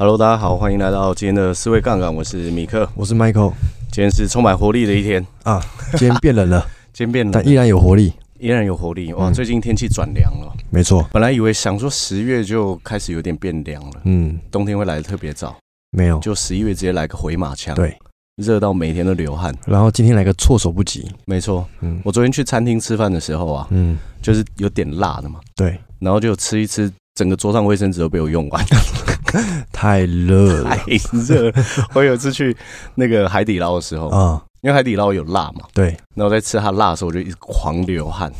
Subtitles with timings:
[0.00, 3.52] Hello，大家好，欢迎来到今天的思维杠杆，我是米克，我是 Michael。
[3.92, 5.22] 今天是充满活力的一天。
[5.42, 5.62] 啊！
[5.92, 9.12] 今天变冷了， 今天变冷，但依然有活力，依然有活力。
[9.12, 11.06] 哇，最近天气转凉了，没错。
[11.12, 15.54] 本来以为想说十月就开始有点变凉了，嗯，冬天会来的特别早，
[15.90, 17.94] 没有，就十一月直接来个回马枪，对，
[18.36, 19.54] 热到每天都流汗。
[19.66, 21.68] 然后今天来个措手不及，没错。
[21.82, 28.64] 嗯，我昨天去餐厅吃饭的时候啊，嗯，就是有点辣的嘛，对，然后就吃一吃，整个桌上卫生纸都被我用完。
[29.72, 31.52] 太热了，太热！
[31.94, 32.56] 我有一次去
[32.94, 35.96] 那个海底捞的时候啊，因为海底捞有辣嘛，对。
[36.14, 38.30] 然后在吃它辣的时候，我就一直狂流汗，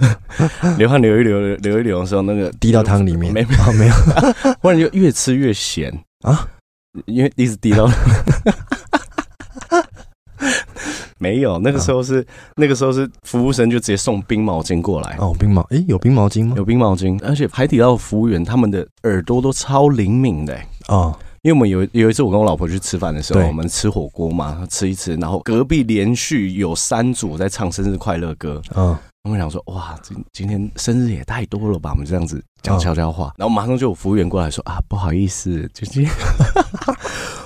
[0.78, 3.86] 流汗流一流流一流的时候，那个滴到汤里面，没有没。
[3.86, 3.94] 有，
[4.60, 5.92] 忽然就越吃越咸。
[6.22, 6.46] 啊，
[7.06, 7.88] 因为一直滴到。
[11.22, 12.24] 没有，那个时候是、啊、
[12.56, 15.16] 那个时候是服务生就直接送冰毛巾过来。
[15.20, 16.54] 哦，冰毛诶，有冰毛巾吗？
[16.56, 20.58] 有冰毛巾，而且海底捞服务员他们的耳朵都超灵敏的。
[20.88, 36.12] 哦，因为我们有有一次我跟我老婆去吃饭的时候，我们吃火锅嘛，吃一吃，然后隔壁连续有三组在唱生日快乐歌，嗯、哦，我们想说哇，今今天生日也太多了吧，我们这样子讲悄悄话，哦、然后马上就有服务员过来说啊，不好意思，就今天。
[36.84, 36.94] 我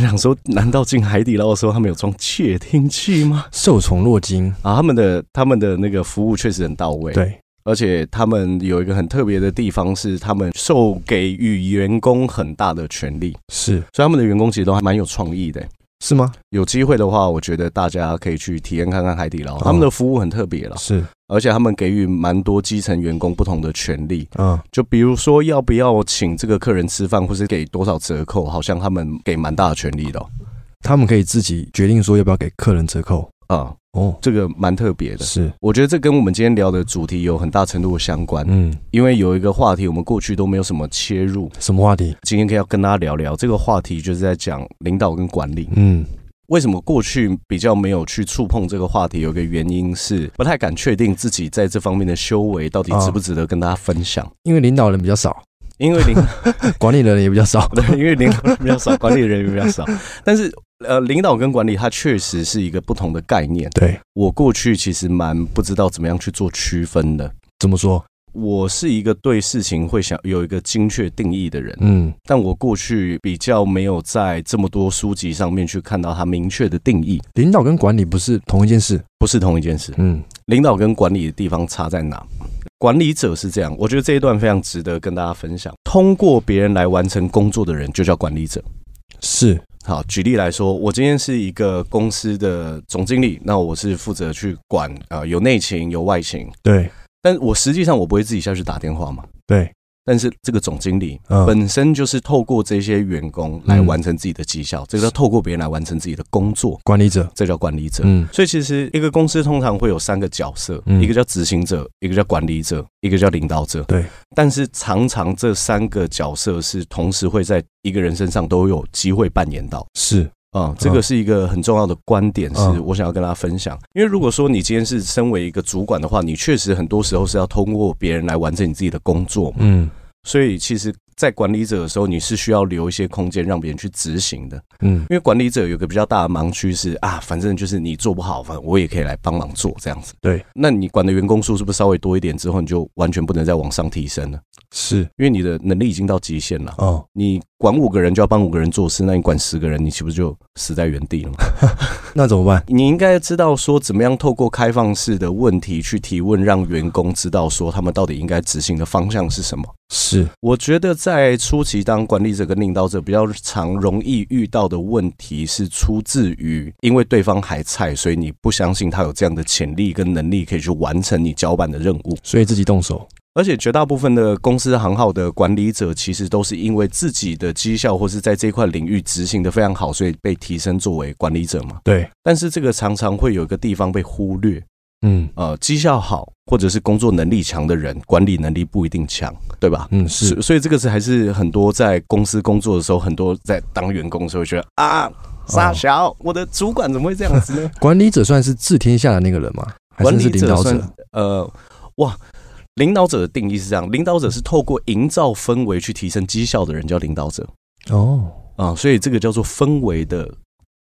[0.00, 3.46] 想说，难道进海底捞的时候他们有装窃听器吗？
[3.52, 4.76] 受宠若惊啊！
[4.76, 15.64] 他们的他们的那个服务确实很到位，对，而且他们有一个很特别的地方是，他们授给予员工很大的权利，是，所以他们的员工其实都还蛮有创意的。
[16.00, 16.32] 是吗？
[16.50, 20.76] 有机会的话，我觉得大家可以去体验看看海底捞，他们的服务很特别了。
[20.76, 24.26] 是，而且他们给予蛮多基层员工不同的权利。
[24.36, 30.26] 嗯，就比如说要不要请这个客人吃饭，或是给多少折扣，好像他们给蛮大的权利的哦。
[30.80, 33.28] 他们可以自己决定说要不要给客人折扣。
[33.48, 42.16] 啊，哦，这个蛮特别的，是，我觉得这跟我们今天聊的主题有很大程度的相关，嗯，因为有一个话题我们过去都没有什么切入，什么话题？
[42.22, 46.04] 今天可以要跟大家聊聊这个话题，就是在讲领导跟管理，嗯，
[46.46, 49.20] 为什么过去比较没有去触碰这个话题？
[49.20, 55.42] 有一个原因是不太敢确定自己在这方面的修为到底值不值得跟大家分享，因为领导人比较少。
[55.78, 56.14] 因为领
[56.78, 59.82] 管理的人也比较少， 对，因为领导人比较少，管理的人也比较少。
[60.22, 60.52] 但是，
[60.86, 63.68] 呃，领导跟管理它确实是一个不同的概念。
[63.70, 67.30] 对，我过去其实蛮不知道怎么样去做区分的。
[67.58, 68.02] 怎么说？
[68.32, 71.76] 我是一个对事情会想有一个精确定义的人。
[71.80, 77.20] 嗯，但我过去比较没有在这么多书籍上面去看到它明确的定义。
[77.34, 79.92] 领导跟管理不是同一件事，不是同一件事。
[79.98, 82.24] 嗯，领导跟管理的地方差在哪？
[82.78, 85.74] 管理者是这样，我觉得这一段非常值得跟大家分享。
[85.84, 88.62] 通过别人来完成工作的人，就叫管理者。
[89.20, 96.48] 是，好，举例来说，我今天是一个公司的总经理，那我是负责去管啊、呃，有内勤有外勤。
[96.62, 96.90] 对，
[97.22, 99.24] 但我实际上我不会自己下去打电话嘛。
[99.46, 99.72] 对。
[100.04, 106.80] 但是这个总经理本身就是透过这些员工来完成自己的绩效，这个叫透过别人来完成自己的工作。
[106.84, 108.02] 管理者，这叫管理者。
[108.06, 113.82] 嗯，所以其实一个公司通常会有三个角色，一个叫执行者，一个叫管理者，一个叫领导者。
[113.84, 114.04] 对。
[114.34, 119.86] 但是常常这三个角色是同时会在一个人身上都有机会扮演到。
[119.94, 120.28] 是。
[120.52, 123.78] 啊，这个是一个很重要的观点，是我想要跟大家分享。
[123.94, 129.52] 因为如果说你今天是身为一个主管的话，你确实很多时候是要通过别人来完成你自己的工作。
[129.58, 129.90] 嗯，
[130.24, 130.94] 所以其实。
[131.20, 140.14] 在管理者的时候，你是需要留一些空间让别人去执行的，嗯，因为管理者有个比较大的盲区是啊，反正就是你做不好，反正我也可以来帮忙做这样子。
[140.22, 144.40] 对，那你管的员工数是不是稍微多一点之后，你就完全不能再往上提升了？
[144.72, 146.74] 是，因为你的能力已经到极限了。
[146.78, 151.36] 哦，你管五个人就要帮五个人做事，那你管十个人，你岂不是就死在原地了吗？
[152.14, 152.64] 那怎么办？
[152.66, 159.64] 你应该知道说，怎么样透过开放式的问题去提问，让员工知道说他们到底应该执行的方向是什么。
[159.92, 173.06] 是，我觉得在初期当管理者跟领导者比较常容易遇到的问题是出自于，因为对方还菜，所以你不相信他有这样的潜力跟能力可以去完成你交办的任务，所以自己动手。
[173.32, 181.78] 而且绝大部分的公司行号的管理者，其实都是因为自己的绩效或是在这块领域执行的非常好，所以被提升作为管理者嘛。
[181.84, 182.10] 对。
[182.24, 184.60] 但是这个常常会有一个地方被忽略。
[185.02, 189.88] 嗯，呃，绩效好或者是工作能力强的人，管理能力不一定强，对吧？
[189.92, 195.10] 嗯，是，所以这个是还是很多在公司工作的时候，很多在当员工的时候觉得啊，
[195.46, 197.70] 傻小，哦、我的主管怎么会这样子呢？
[197.80, 199.66] 管理者算是治天下的那个人吗？
[199.96, 200.72] 还是，是领导者？
[200.72, 201.50] 者呃，
[201.96, 202.14] 哇，
[202.74, 207.46] 领导者的定义是这样，领导者是透过营造氛围去提升绩效的人叫领导者。
[207.88, 210.30] 哦，啊、呃，所以这个叫做氛围的。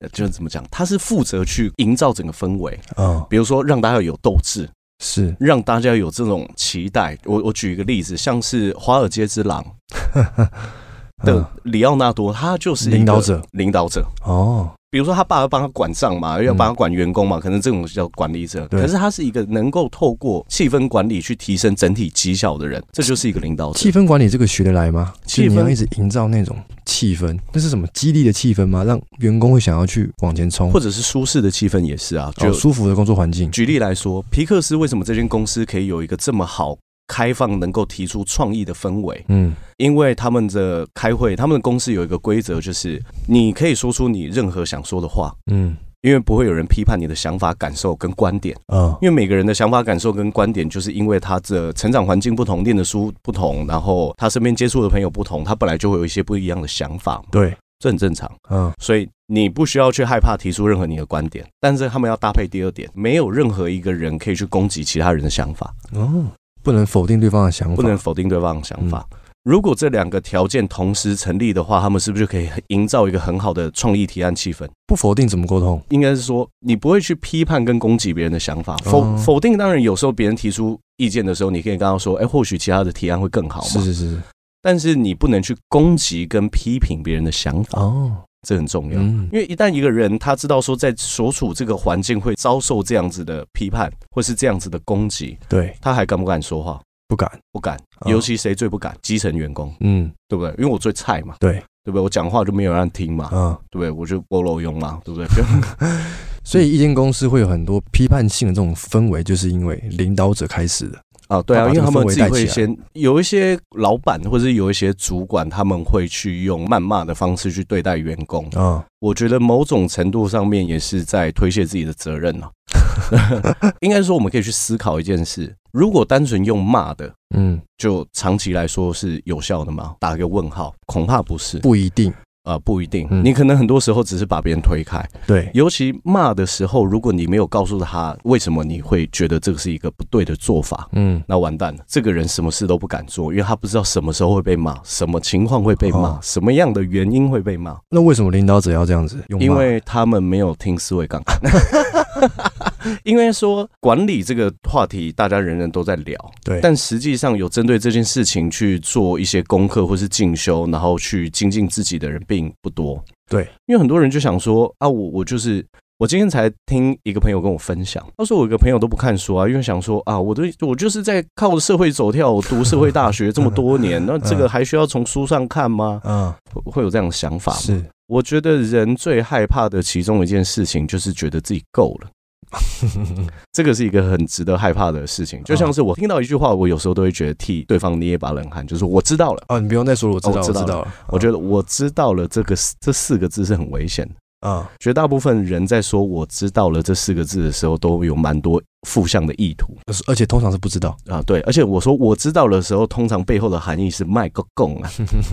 [0.09, 4.69] 就是怎么讲，他是负责去营造整个氛围啊，比如说让大家有斗志，
[5.03, 7.17] 是让大家有这种期待。
[7.25, 9.65] 我我举一个例子，像是《华尔街之狼
[11.25, 14.69] 》，的里奥纳多，他就是领导者，领导者哦。
[14.95, 18.65] 比如说他爸要帮他管账嘛，要帮他管员工嘛，可能这种叫管理者。
[18.69, 23.77] 可是他是一个能够透过气氛管理去提升整体绩效的人，这就是一个领导者。
[23.77, 25.13] 气氛管理这个学得来吗？
[25.25, 26.55] 气氛要一直营造那种
[26.85, 28.85] 气氛，那是什么激励的气氛吗？
[28.85, 33.51] 让员工会想要去往前冲，或者是舒适的气氛也是啊，就舒服的工作环境。
[33.51, 36.77] 举例来说，皮克斯为什么这间公司可以有一个这么好？
[37.07, 66.25] 开放能够提出创意的氛围，嗯，因为他们的开会，他们的公司有一个规则，就是你可以说出你任何想说的话，嗯，因为不会有人批判你的想法、感受跟观点，嗯，因为每个人的想法、感受跟观点，就是因为他的成长环境不同、念的书不同，然后他身边接触的朋友不同，他本来就会有一些不一样的想法，对，这很正常，嗯，所以你不需要去害怕提出任何你的观点，但是他们要搭配第二点，没有任何一个人可以去攻击其他人的想法，哦。
[66.65, 69.07] 不能否定对方的想法，不能否定对方的想法。
[69.11, 74.67] 嗯、如果这两个条件同时成立的话，他们是不是就可以营造一个很好的创意提案气氛？
[74.87, 75.79] 不否定怎么沟通？
[75.89, 78.75] 应该是说，你不会去批判跟攻击别人的想法。
[78.77, 84.21] 否、哦、否定当然有时候别人提出意见的时候，你可以跟他说：“哎，或许其他的提案会更好嘛。”是是是。
[84.63, 88.11] 但是你不能去攻击跟批评别人的想法哦。
[88.45, 96.79] 这很重要，因为一旦一个人他知道说，在所处这个环境会遭受这样子的批判，或是这样子的攻击，对，他还敢不敢说话？
[97.07, 97.77] 不敢，不敢。
[98.05, 98.95] 尤其谁最不敢？
[99.01, 100.51] 基层员工，嗯，对不对？
[100.57, 101.53] 因为我最菜嘛，对，
[101.83, 102.01] 对不对？
[102.01, 103.91] 我讲话就没有人听嘛，嗯，对不对？
[103.91, 105.27] 我就菠萝用嘛，对不对？
[106.43, 110.99] 所以一间公司会有很多批判性的这种氛围，就是因为领导者开始的。
[111.27, 118.85] 啊，对啊，因为他们自己会先有一些老板或者是有一些主管，他们会去用谩骂的方式去对待员工啊。
[118.99, 122.49] 我觉得某种程度上面也是在推卸自己的责任了。
[123.81, 129.95] 应该说，我们可以去思考一件事：如果单纯用骂的，嗯，就长期来说是有效的吗？
[129.99, 132.13] 打个问号，恐怕不是，不一定。
[132.45, 135.03] 呃，不一定，你可能很多时候只是把别人推开。
[135.25, 147.75] 对，尤其骂的时候，如果你没有告诉他为什么你会觉得这个是一个不对的做法，嗯，那完蛋了，这个人什么事都不敢做，因为他不知道什么时候会被骂，什么情况会被骂，什么样的原因会被骂。
[147.89, 149.41] 那为什么领导者要这样子用？
[149.41, 151.39] 因为他们没有听思维杠杆。
[153.03, 163.03] 因为说管理这个话题，大家人人都在聊，对，但实际上有针对这件事情去做一些功课或是进修，然后去精进自己的人并不多。
[163.29, 165.65] 对，因为很多人就想说啊，我我就是
[165.97, 176.01] 我今天才听一个朋友跟我分享，他说我一个朋友都不看书啊，因为想说啊，我都我就是在靠着社会走跳，我读社会大学这么多年，那这个还需要从书上看吗？
[176.03, 176.33] 嗯，
[176.65, 177.59] 会有这样的想法吗？
[177.59, 182.09] 是，我觉得人最害怕的其中一件事情就是觉得自己够了。
[183.53, 189.43] 这个是一个很值得害怕的事情，就像是我听到一句话，我有时候都会觉得替对方捏一把冷汗，就是我知道了。
[189.49, 190.93] 哦，你不用再说了，我知道，我知道了。
[191.07, 194.15] 我觉得我知道了，这个这四个字是很危险的。
[194.41, 199.75] 啊，绝大部分人在说“我知道了”这四个字的时候，都有蛮多负向的意图，
[200.05, 201.19] 而且通常是不知道啊。
[201.25, 204.91] 对，而且我说“我知道了”的时候，通常背后的含义是卖个供啊，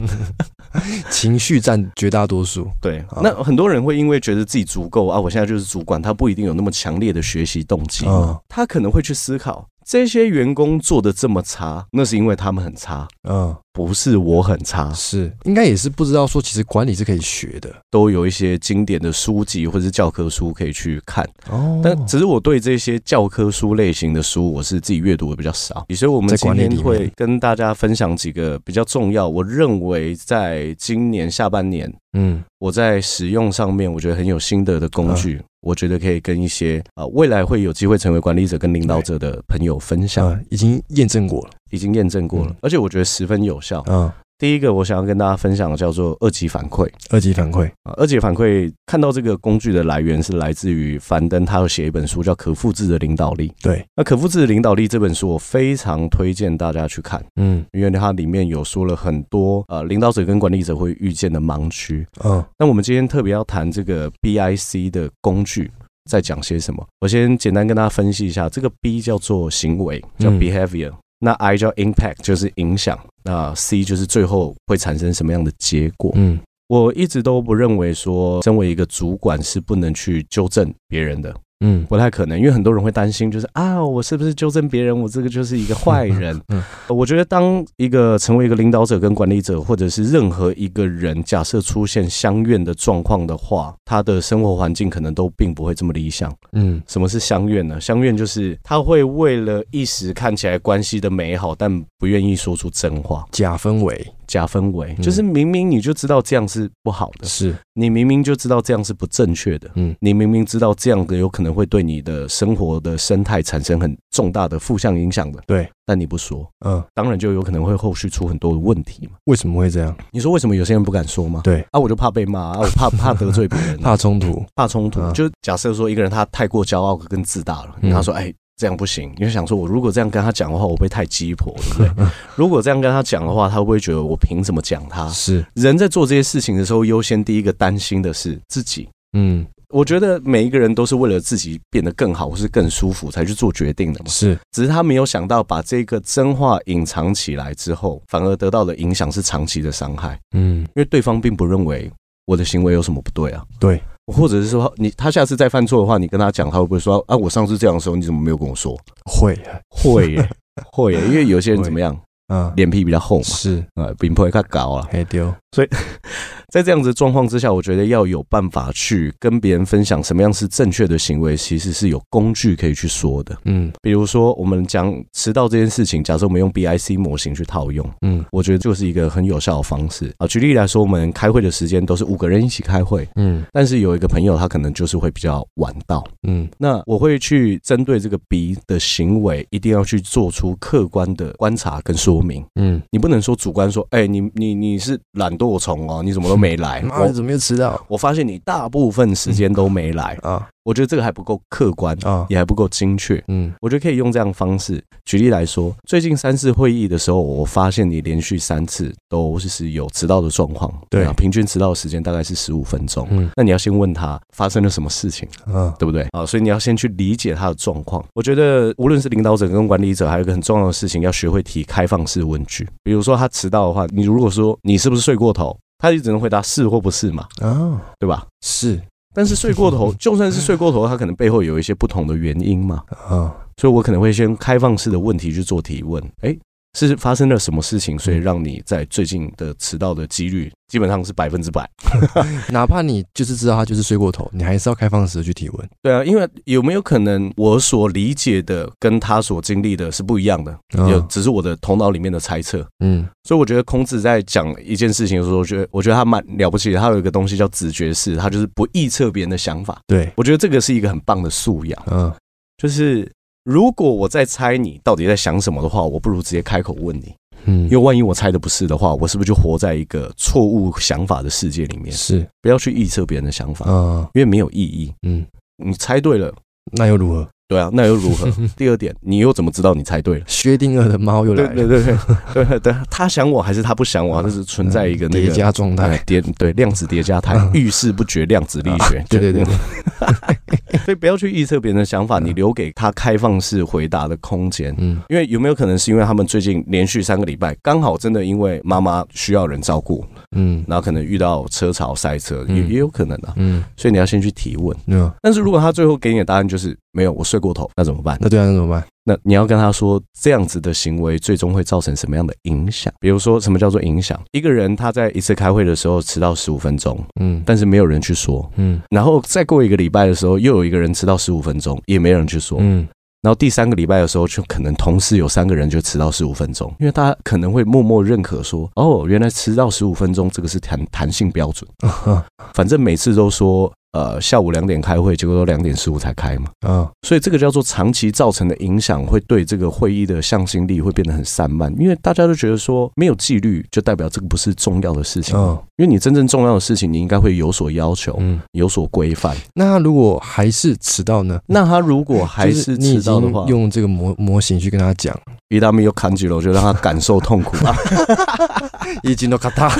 [1.10, 2.68] 情绪占绝大多数。
[2.80, 8.06] 对，那很多人会因为觉得自己足够啊，我现在就是主管，他不一定有那么强烈的学习动机，
[8.48, 9.66] 他可能会去思考。
[9.84, 15.32] 这些员工做的这么差，那是因为他们很差，嗯，不是我很差，是。
[15.44, 21.28] 应该也是不知道说，其实管理是可以学的，都有一些经典的书籍或者是教科书可以去看。
[21.50, 21.80] 哦。
[21.82, 35.34] 但只是我对这些教科书类型的书，我是自己阅读的比较少，所以我们今天会跟大家分享几个比较重要，我认为在今年下半年，嗯，我在使用上面我觉得很有心得的工具。
[35.34, 43.82] 嗯我觉得可以跟一些啊、呃、未来会有机会成为管理者跟领导者的朋友分享，嗯、已经验证过了，已经验证过了，嗯、而且我觉得十分有效。
[43.88, 44.12] 嗯。
[44.38, 46.88] 第一个我想要跟大家分享的叫做二级反馈。
[47.10, 53.48] 二级反馈啊，二级反馈看到这个工具的来源是来自于樊登，他有写一本书叫《可复制的领导力》。
[53.62, 62.04] 对，那《可复制的领导力》这本书我非常推荐大家去看，嗯，因为它里面有说了很多呃领导者跟管理者会遇见的盲区。
[62.24, 65.70] 嗯，那我们今天特别要谈这个 BIC 的工具
[66.10, 66.84] 在讲些什么？
[67.00, 70.90] 我先简单跟大家分析一下，这个 B 叫做行为，叫 behavior。
[70.90, 72.98] 嗯那 I 叫 impact，就是影响。
[73.22, 76.10] 那 C 就是最后会产生什么样的结果？
[76.16, 81.32] 嗯，我一直都不认为说，身为一个主管是不能去纠正别人的。
[81.64, 86.38] 嗯，不太可能，因为很多人会担心，就是啊，我是不是纠正别人，我这个就是一个坏人。
[86.48, 96.34] 嗯，我觉得当一个成为一个领导者跟管理者，或者是任何一个人，假设出现相怨的状况的话，他的生活环境可能都并不会这么理想。
[96.52, 97.80] 嗯，什么是相怨呢？
[97.80, 104.04] 相怨就是他会为了一时看起来关系的美好，但不愿意说出真话，假氛围。
[104.32, 119.12] 假氛围，就是明明你就知道这样是不好的，是你明明就知道这样是不正确的，嗯，你明明知道这样的有可能会对你的生活的生态产生很重大的负向影响的，对，但你不说，嗯，当然就有可能会后续出很多的问题嘛。
[119.24, 119.94] 为什么会这样？
[120.10, 121.42] 你说为什么有些人不敢说吗？
[121.44, 125.12] 对，啊，我就怕被骂 啊，我怕怕得罪别人，怕冲突，怕冲突。
[125.12, 128.32] 就假设说一个人他太过骄傲跟自大了，他说，哎。
[128.56, 132.06] 这样不行，你就想说，我如果这样跟他讲的话，我会太鸡婆，对不对？
[132.36, 135.08] 如果这样跟他讲的话，他会不会觉得我凭什么讲他？
[135.08, 138.88] 是人在做这些事情的时候，优先第一个担心的是自己。
[139.14, 144.06] 嗯，我觉得每一个人都是为了自己变得更好或是更舒服才去做决定的嘛。
[144.08, 150.18] 是，只是他没有想到把这个真话隐藏起来之后，反而得到的影响是长期的伤害。
[150.36, 151.90] 嗯，因为对方并不认为
[152.26, 153.44] 我的行为有什么不对啊。
[153.58, 153.82] 对。
[154.06, 157.16] 或者是说，你他下次再犯错的话，你跟他讲，他会不会说啊？
[157.16, 158.76] 我上次这样的时候，你怎么没有跟我说？
[159.04, 160.28] 会会耶
[160.72, 161.96] 会耶，因为有些人怎么样？
[162.28, 165.32] 嗯，脸皮比较厚嘛，是呃，比不会太高了，黑丢。
[165.52, 165.68] 所以
[166.52, 173.36] 在这样子的状况之下，我觉得要有办法去跟别人分享什么样是正确的行为，其实是有工具可以去说的。
[173.46, 180.26] 嗯，比如说我们讲迟到这件事情，假设我们用 BIC 模型去套用，嗯，我觉得就是一个很有效的方式啊。
[180.26, 193.02] 举例来说，我们开会的时间都是五个人一起开会，嗯，但是有一个朋友他可能就是会比较晚到，嗯，那我会去针对这个 B 的行为，一定要去做出客观的观察跟说明，嗯，你。
[193.02, 196.80] 不能说主观说，哎、欸，你你你是懒惰虫哦，你怎么都没来？
[196.82, 197.80] 妈的，怎么又迟到？
[197.86, 200.48] 我发现你大部分时间都没来啊。
[200.64, 203.20] 我觉得这个还不够客观啊，也还不够精确。
[203.26, 205.74] 嗯，我觉得可以用这样的方式举例来说。
[205.88, 210.72] 最近三次会议的时候，我发现你连续三次都是有迟到的状况。
[210.88, 213.08] 对啊，平均迟到的时间大概是十五分钟。
[213.10, 216.06] 嗯，那你要先问他发生了什么事情，嗯，对不对？
[216.12, 218.04] 啊，所以你要先去理解他的状况。
[218.14, 222.68] 我觉得无论是领导者跟管理者，还有一个很重要的事情，要学会提开放式问句。
[222.84, 227.26] 比如说他迟到的话，你如果说你是不是睡过头，他就只能回答是或不是嘛。
[227.40, 228.24] 哦，对吧？
[228.40, 228.80] 是。
[229.14, 232.82] 但是睡过头， 就算是睡过头，他可能背后有一些不同的原因嘛。
[233.08, 236.02] 啊，所以我可能会先开放式的问题去做提问。
[236.22, 236.34] 哎，
[236.78, 241.68] 是发生了什么事情，所以让你在最近的迟到的几率基本上是百分之百？
[242.48, 245.68] 哪怕你就是知道他就是睡过头，你还是要开放式的去提问。
[245.82, 250.58] 对啊，因为有没有可能我所理解的跟他所经历的是不一样的？
[250.88, 252.66] 有，只是我的头脑里面的猜测。
[252.82, 253.06] 嗯。
[253.24, 256.80] 所以我觉得孔子在讲一件事情的时候，我觉得我觉得他蛮了不起的。
[256.80, 259.78] 他有一个东西叫直觉式，他就是不臆测别人的想法。
[259.86, 261.82] 对，我觉得这个是一个很棒的素养。
[261.90, 262.12] 嗯，
[262.56, 263.08] 就是
[263.44, 267.14] 如果我在猜你到底在想什么的话，我不如直接开口问你。
[267.44, 271.92] 嗯，因为万一我猜的不是的话，我是不是就活在一个错误想法的世界里面？
[271.92, 273.66] 是，不要去臆测别人的想法。
[273.68, 274.92] 嗯，因为没有意义。
[275.02, 276.32] 嗯，你猜对了，
[276.76, 277.28] 那又如何？
[277.52, 278.26] 对啊，那又如何？
[278.56, 280.24] 第二点，你又怎么知道你猜对了？
[280.26, 281.54] 薛定谔的猫又来了。
[281.54, 281.96] 对对对
[282.32, 284.22] 对对对，他想我还是他不想我？
[284.22, 289.04] 这是存在一个那个叠加状态，叠对量子叠加态，遇事不决量子力学。
[289.10, 289.44] 对对对，
[290.84, 294.74] 所以不要去预测别人的想法，你留给他开放式回答的空间。
[294.78, 300.02] 嗯，因为有没有可能是因为他们最近连续三个礼拜刚好真的因为妈妈需要人照顾，
[300.34, 303.34] 嗯，然后可能遇到车潮塞车，也也有可能啊。
[303.36, 304.74] 嗯，所以你要先去提问。
[304.86, 308.18] 嗯，但是如果他最后给你的答案就是没有，我睡过头，那怎么办？
[308.20, 308.84] 那对啊，那怎么办？
[309.04, 312.92] 那你要跟他说，这样子的行为最终会造成什么样的影响？
[313.00, 314.20] 比如说，什么叫做影响？
[314.30, 322.86] 一个人他在一次开会的时候迟到十五分钟，嗯，但是没有人去说，嗯，然后再过一个礼拜的时候，又有一个人迟到十五分钟，也没人去说，嗯，
[323.22, 331.68] 然后第三个礼拜的时候，就可能同时有三个人就迟到十五分钟，因为大家可能会默默认可说，哦，原来迟到十五分钟这个是弹弹性标准，
[332.54, 333.72] 反正每次都说。
[333.92, 336.46] 呃，下午两点开会，结果都两点十五才开嘛。
[336.66, 345.36] 啊，所以这个叫做长期造成的影响，会对这个会议的向心力会变得很散漫，因为大家都觉得说没有纪律，就代表这个不是重要的事情。
[345.36, 349.36] 嗯，因为你真正重要的事情，你应该会有所要求，嗯，有所规范。
[349.54, 351.38] 那他如果还是迟到呢？
[351.46, 355.14] 那他如果还是迟到的话，用这个模模型去跟他讲，
[355.50, 357.76] 伊达米又砍几了，就让他感受痛苦啊。
[359.02, 359.70] 已经都卡他，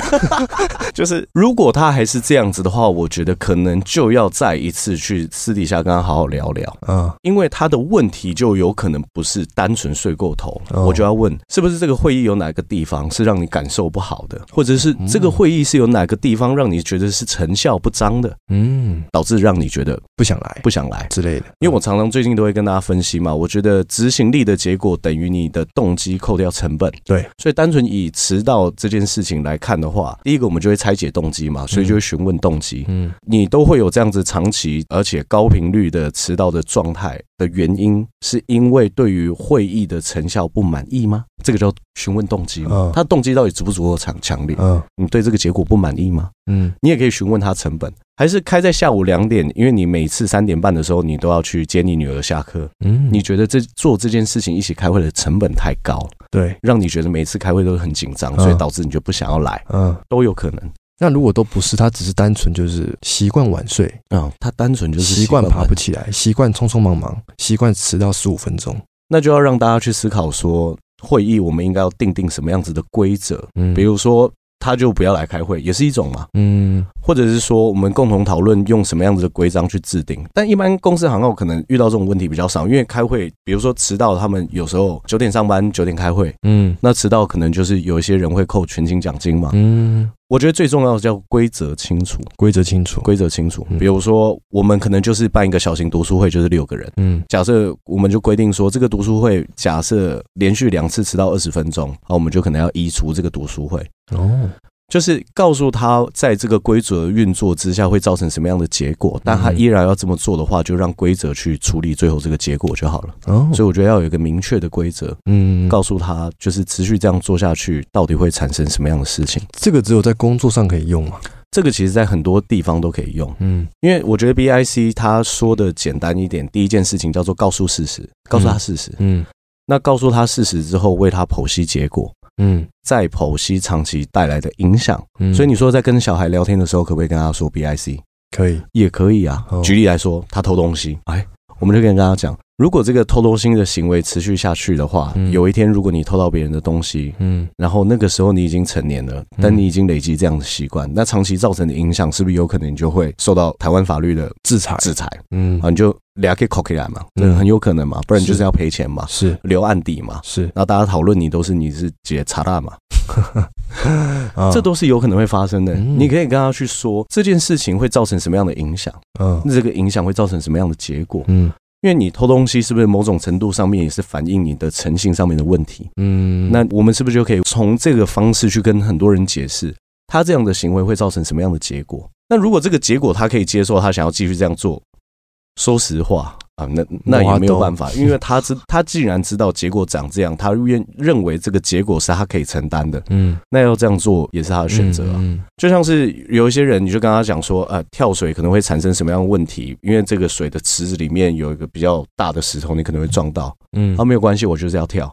[0.93, 6.77] 就是如果他还是这样子的话，我觉得可能就要再一次去私底下跟他好好聊聊。
[6.87, 21.07] 嗯，因为他的问题就有可能不是单纯睡过头，哦、我就要问是不是这个会议有哪个地方是让你感受不好的，或者是这个会议是有哪个地方让你觉得是成效不彰的，嗯，导致让你觉得不想来、不想来。
[21.09, 21.45] 之类的。
[21.59, 41.25] 因为我常常最近都会跟大家分析嘛，我觉得执行力的结果等于你的动机扣掉成本，对，所以单纯以迟到这件事情来看的话，第一个我们就会拆解动机嘛，所以就会询问动机，嗯，你都会有这样子长期而且高频率的迟到的状态的原因，是因为对于会议的成效不满意吗？
[41.43, 42.69] 这个叫询问动机嘛？
[42.71, 44.55] 嗯、他动机到底足不足够强强烈？
[44.59, 46.31] 嗯，你对这个结果不满意吗？
[46.49, 52.67] 嗯，你也可以询问他成本，还是开在下午两点，因为你每次三点半的时候你都要去接你女儿下课。
[52.83, 55.99] 嗯，你觉得这做这件事情一起开会的成本太高，
[56.31, 59.63] 对，让你觉得每次开会都很紧张，所以导致你就不想要来。
[59.69, 60.71] 嗯，都有可能。
[61.03, 63.85] 那如果都不是，他只是单纯就是习惯晚睡。
[64.07, 68.79] 啊、嗯，他单纯就是习惯爬不起来，习惯匆匆忙忙，习惯迟到十五分钟，
[69.09, 74.31] 那就要让大家去思考说，会议我们应该要定定什么样子的规则，嗯，比如说。
[74.59, 76.25] 他就不要来开会，也是一种嘛。
[76.35, 80.25] 嗯，或者是说，我们共同讨论用什么样子的规章去制定。
[80.33, 86.33] 但一般公司行号可能遇到这种问题比较少，因为开会，比如说迟到，他们有时候九点上班，九点开会。
[86.43, 89.49] 嗯，那迟到可能就是有一些人会扣全勤奖金嘛。
[89.51, 93.67] 嗯，我觉得最重要的叫规则清楚，规则清楚，规则清楚。
[93.77, 96.89] 比如说，我们可能就是办一个小型读书会，就是六个人。
[96.95, 103.85] 嗯，假设我们就规定说，这个读书会假设连续两次迟到二十分钟，好，我们就可能要移除这个读书会。
[104.11, 104.49] 哦。
[104.93, 113.15] 就是告诉他，在这个规则运作之下会造成什么样的结果，但他依然要这么做的话，就让规则去处理最后这个结果就好了。
[113.25, 119.41] 哦，所以我觉得要有一个明确的规则，嗯，告诉他就是持续这样做下去，到底会产生什么样的事情。
[119.53, 121.19] 这个只有在工作上可以用吗？
[121.49, 129.25] 这个其实在很多地方都可以用，嗯，因为我觉得 BIC 他说的简单一点，第一件事情叫做告诉事实，告诉他事实，嗯，
[129.65, 132.13] 那告诉他事实之后，为他剖析结果。
[132.37, 135.01] 嗯，再剖析长期带来的影响。
[135.19, 137.99] 嗯，所以你说在跟小孩聊天的时候，可不可以跟他说 BIC？
[138.35, 139.45] 可以，也可以啊。
[139.63, 141.25] 举例来说，他偷东西，哎，
[141.59, 142.37] 我们就跟他讲。
[142.57, 154.75] 如果这个偷东西的行为持续下去的话，嗯、有一天如果你偷到别人的东西，嗯，然后那个时候你已经成年了，但你已经累积这样的习惯，嗯、那长期造成的影响是不是有可能你就会受到台湾法律的制裁？
[154.79, 162.73] 制裁，嗯，啊，你就俩可以扣起来嘛，这很有可能嘛，不然就是要赔钱嘛，是留案底嘛，是，然后大家讨论你都是你是解查大嘛，
[164.51, 165.73] 这都是有可能会发生的。
[165.73, 171.51] 嗯、你可以跟他去说这件事情会造成什么样的影响，嗯，那这个影响会造成什么样的结果，嗯。
[171.81, 175.89] 因为你偷东西，是不是某种程度上面也是反映你的诚信上面的问题？
[175.97, 179.75] 嗯，那我们是不是就可以从这个方式去跟很多人解释，
[180.07, 182.09] 他这样的行为会造成什么样的结果？
[182.29, 184.81] 那如果这个结果他可以接受，他想要继续这样做，
[185.55, 186.37] 说实话。
[186.55, 195.15] 啊，那那也没有办法，因为他知他既然知道结果长这样，他愿认为这个结果是他可以承担的，嗯，那要这样做也是他的选择啊。
[195.17, 199.75] 嗯，就像是有一些人，你就跟他讲说，呃，跳水可能会产生什么样的问题？
[199.81, 205.11] 因为这个水的池子里面有一个比较大的石头，你可能会撞到，嗯，啊没有关系，我就是要跳。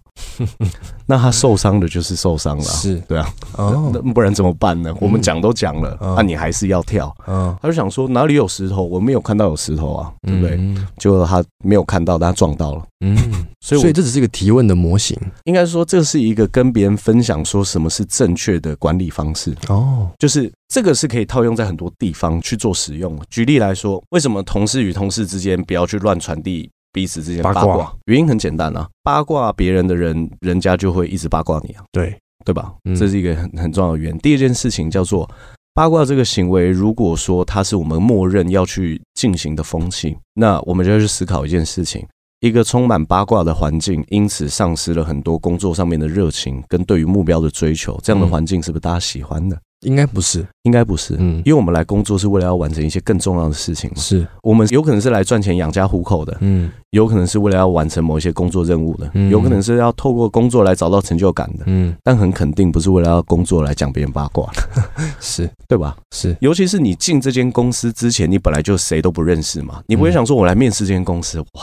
[1.06, 3.26] 那他受伤的就是受伤了，是对啊，
[3.56, 4.94] 哦，那不然怎么办呢？
[5.00, 8.82] 我们讲都讲了，那你还是要跳，嗯，他就想说哪里有石头？
[8.82, 10.60] 我没有看到有石头啊，对不对？
[10.98, 11.29] 就。
[11.30, 12.84] 他没有看到，但他撞到了。
[13.04, 13.16] 嗯，
[13.60, 15.16] 所以，所以这只是一个提问的模型。
[15.44, 19.54] 应该说，这是一个跟别人分享说什么是正确的管理方式。
[19.68, 23.16] 哦，就是这个是可以套用在很多地方去做使用。
[23.30, 27.94] 举例来说，为什么同事与同事之间不要去乱传递彼此之间八卦？
[28.06, 31.84] 原因很简单啊，八卦别人的人，人家就会一直八卦你啊。
[31.92, 32.14] 对，
[32.44, 32.72] 对吧？
[32.98, 34.18] 这是一个很很重要的原因。
[34.18, 35.30] 第二件事情叫做。
[35.72, 42.04] 八卦这个行为，如果说它是我们默认要去进行的风气，那我们就要去思考一件事情：
[42.40, 49.56] 一个充满八卦的环境，因此丧失了很多工作上面的热情跟对于目标的追求，这样的环境是不是大家喜欢的？
[49.82, 53.96] 应该不是，应该不是，嗯，因为我们来工作是为了要完成一些更重要的事情嘛。
[53.96, 54.26] 是。
[54.42, 64.50] 我们有可能是来赚钱养家糊口的，嗯，有可能是为了要完成某一些工作任务的，嗯，有可能是要透过工作来找到成就感的，嗯，但很肯定不是为了要工作来讲别人八卦。
[64.52, 64.82] 的，
[65.20, 65.48] 是。
[65.66, 65.96] 对吧？
[66.10, 71.62] 是，尤其是你进这间公司之前，你本来就谁都不认识嘛，你不会想说我来面试这间公司，哇。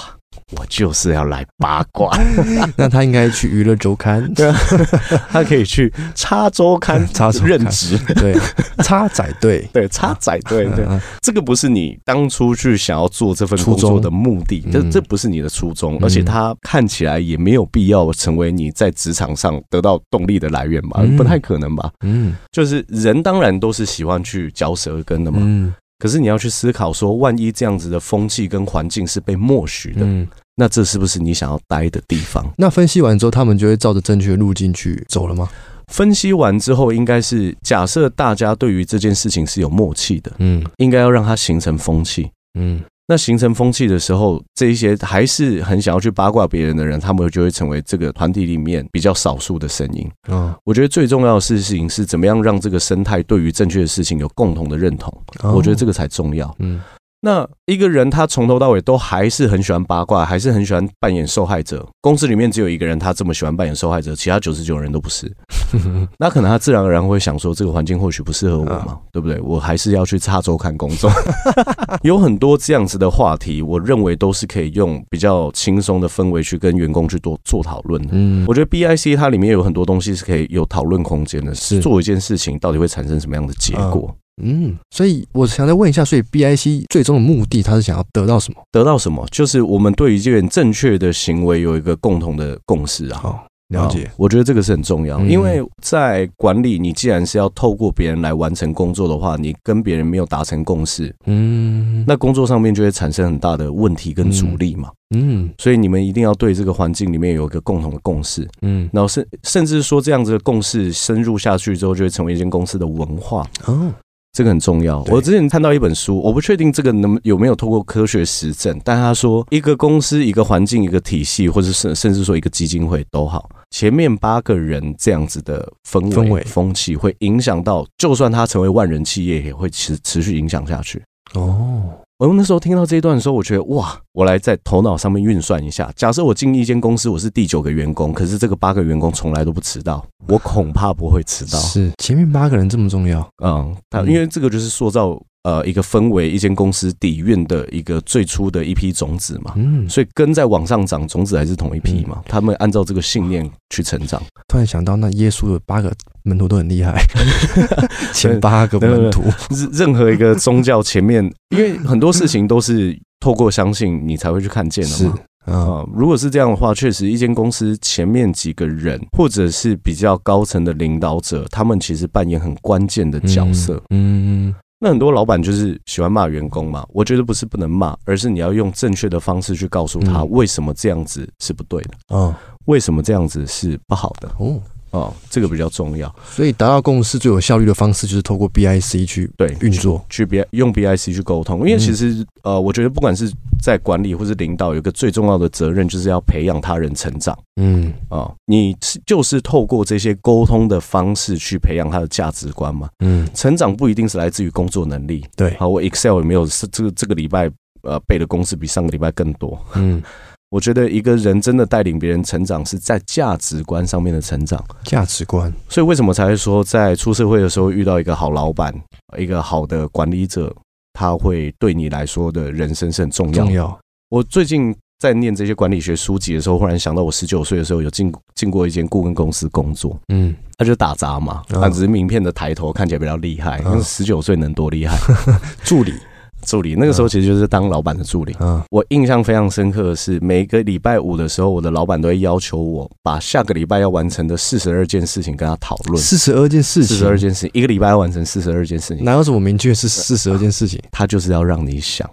[0.58, 2.17] 我就是要来八卦，
[2.76, 4.56] 那他应该去娱乐周刊， 对啊，
[5.30, 8.36] 他可以去插周刊，叉任职，对，
[8.84, 10.86] 插仔队，对，插仔队，对，
[11.21, 25.73] 这个不是你当初去想要做这份工作的目的，这这不是你的初衷，而且他看起来也没有必要成为你在职场上得到动力的来源吧，不太可能吧，嗯，就是人当然都是喜欢去嚼舌根的嘛，嗯。
[26.00, 32.46] 可是你要去思考说，万一这样子的风气跟环境是被默许的，嗯，那这是不是你想要待的地方？
[32.58, 35.50] 那分析完之后，他们就会照着正确的路径去走了吗？
[35.88, 42.30] 分析完之后，应该是假设大家对于这件事情是有默契的，嗯，应该要让它形成风气，
[42.60, 42.82] 嗯。
[43.10, 50.12] 那形成风气的时候，这一些还是很想要去八卦别人的人，他们就会成为这个团体里面比较少数的声音。
[50.28, 55.12] 嗯，我觉得最重要的事情是怎么样让这个生态对于正确的事情有共同的认同。
[55.41, 56.54] 我觉得这个才重要。
[56.60, 56.82] 嗯，
[57.28, 61.86] 那一个人他从头到尾都还是很喜欢八卦，还是很喜欢扮演受害者。
[62.00, 65.30] 公司里面只有一个人他这么喜欢扮演受害者，其他九十九人都不是。
[66.18, 69.38] 那可能他自然而然会想说，这个环境或许不适合我嘛，啊、 对不对？
[69.42, 71.12] 我还是要去插周看工作。
[72.02, 78.02] 有很多这样子的话题，我认为都是可以用比较轻松的氛围去跟员工去多做讨论。
[78.10, 84.16] 嗯，我觉得 BIC 它里面有很多东西是可以有讨论空间的，是做一件事情到底会产生什么样的结果。
[84.38, 88.62] 啊嗯，所以我想再问一下，所以 BIC 最终的目的，他是想要得到什么？
[88.71, 89.26] 得到什么？
[89.32, 93.19] 就是我们对于这件正确的行为有一个共同的共识啊。
[93.19, 94.10] 好，了解。
[94.15, 104.91] 我觉得这个是很重要，因为在管理，你既然是要透过别人来完成工作的话，你跟别人没有达成共识，嗯，那工作上面就会产生很大的问题跟阻力嘛。
[105.15, 108.47] 嗯，所以你们一定要对这个环境里面有一个共同的共识。
[108.62, 113.43] 嗯，然后甚甚至说这样子的共识深入下去之后，就会成为一间公司的文化。
[113.65, 113.91] 哦。
[114.34, 115.02] 这个很重要。
[115.10, 131.04] 我之前看到一本书，我不确定这个能有没有透过科学实证，但他说一个公司、一个环境、一个体系，或者甚甚至说一个基金会都好，前面八个人这样子的氛围、风气，会影响到，就算他成为万人企业，也会持持续影响下去。
[131.34, 131.84] 哦。
[132.20, 135.92] 我那时候听到这一段的时候，我觉得哇，我来在头脑上面运算一下。
[135.96, 141.60] 假设我进一间公司，我是第九个员工，可是这个八个员工从来都不迟到，我恐怕不会迟到。
[141.60, 143.28] 是前面八个人这么重要？
[143.44, 143.76] 嗯，
[144.08, 145.22] 因为这个就是塑造。
[145.48, 154.22] 呃，一个氛围，一间公司底蕴的一个最初的一批种子嘛，嗯，所以根在往上长，种子还是同一批嘛，嗯、他们按照这个信念去成长。
[154.50, 155.90] 突然想到，那耶稣的八个
[156.24, 157.02] 门徒都很厉害，
[158.14, 159.24] 前八个门徒，
[159.72, 161.24] 任何一个宗教前面，
[161.56, 165.16] 因为很多事情都是透过相信你才会去看见的嘛。
[165.46, 173.82] 啊、呃，如果是这样的话，确实一间公司前面几个人，或者是比较高层的领导者，他们其实扮演很关键的角色。
[173.92, 174.50] 嗯。
[174.50, 182.34] 嗯那很多老板就是喜欢骂员工嘛，我觉得不是不能骂，而是你要用正确的方式去告诉他为什么这样子是不对的，嗯，
[182.66, 184.62] 为什么这样子是不好的，哦。
[184.91, 191.60] 哦，这个比较重要，所以达到共识最有效率的方式就是透过 BIC 去对运作，去 B 用 BIC 去沟通。
[191.60, 193.30] 因为其实呃，我觉得不管是
[193.62, 197.38] 在管理或是领导，有个最重要的责任就是要培养他人成长。
[197.60, 202.89] 嗯啊，你就是透过这些沟通的方式去培养他的价值观嘛。
[203.00, 205.26] 嗯，成长不一定是来自于工作能力。
[205.36, 209.60] 对，好，我 Excel 有没有是这个这个礼拜呃背的公式比上个礼拜更多？
[209.76, 210.02] 嗯。
[210.50, 214.64] 我觉得一个人真的带领别人成长，是在价值观上面的成长。
[214.84, 218.74] 价值观，所以为什么才会说，在出社会的时候遇到一个好老板，
[219.18, 220.56] 一个好的管理者，
[220.94, 223.44] 他会对你来说的人生是很重要。
[223.44, 223.80] 重要。
[224.10, 230.00] 我最近在念这些管理学书籍的时候，忽然想到，我十九岁的时候有进进过一间顾问公司工作。
[230.08, 234.98] 嗯，他就打杂嘛，他只是名片的抬头看起来比较厉害，但是十九岁能多厉害？
[235.66, 235.94] 助理。
[236.48, 238.36] 助理那个时候其实就是当老板的助理。
[238.40, 246.02] 嗯，我印象非常深刻的是，每个礼拜五的时候，我的老板都会要求我把下个礼拜要完成的四十二件事情跟他讨论。
[246.02, 250.82] 四十二件事情，四十二件事情，一个礼拜要完成四十二件事情，哪有什么明确是四十二件事情？
[250.90, 252.10] 他就是要让你想。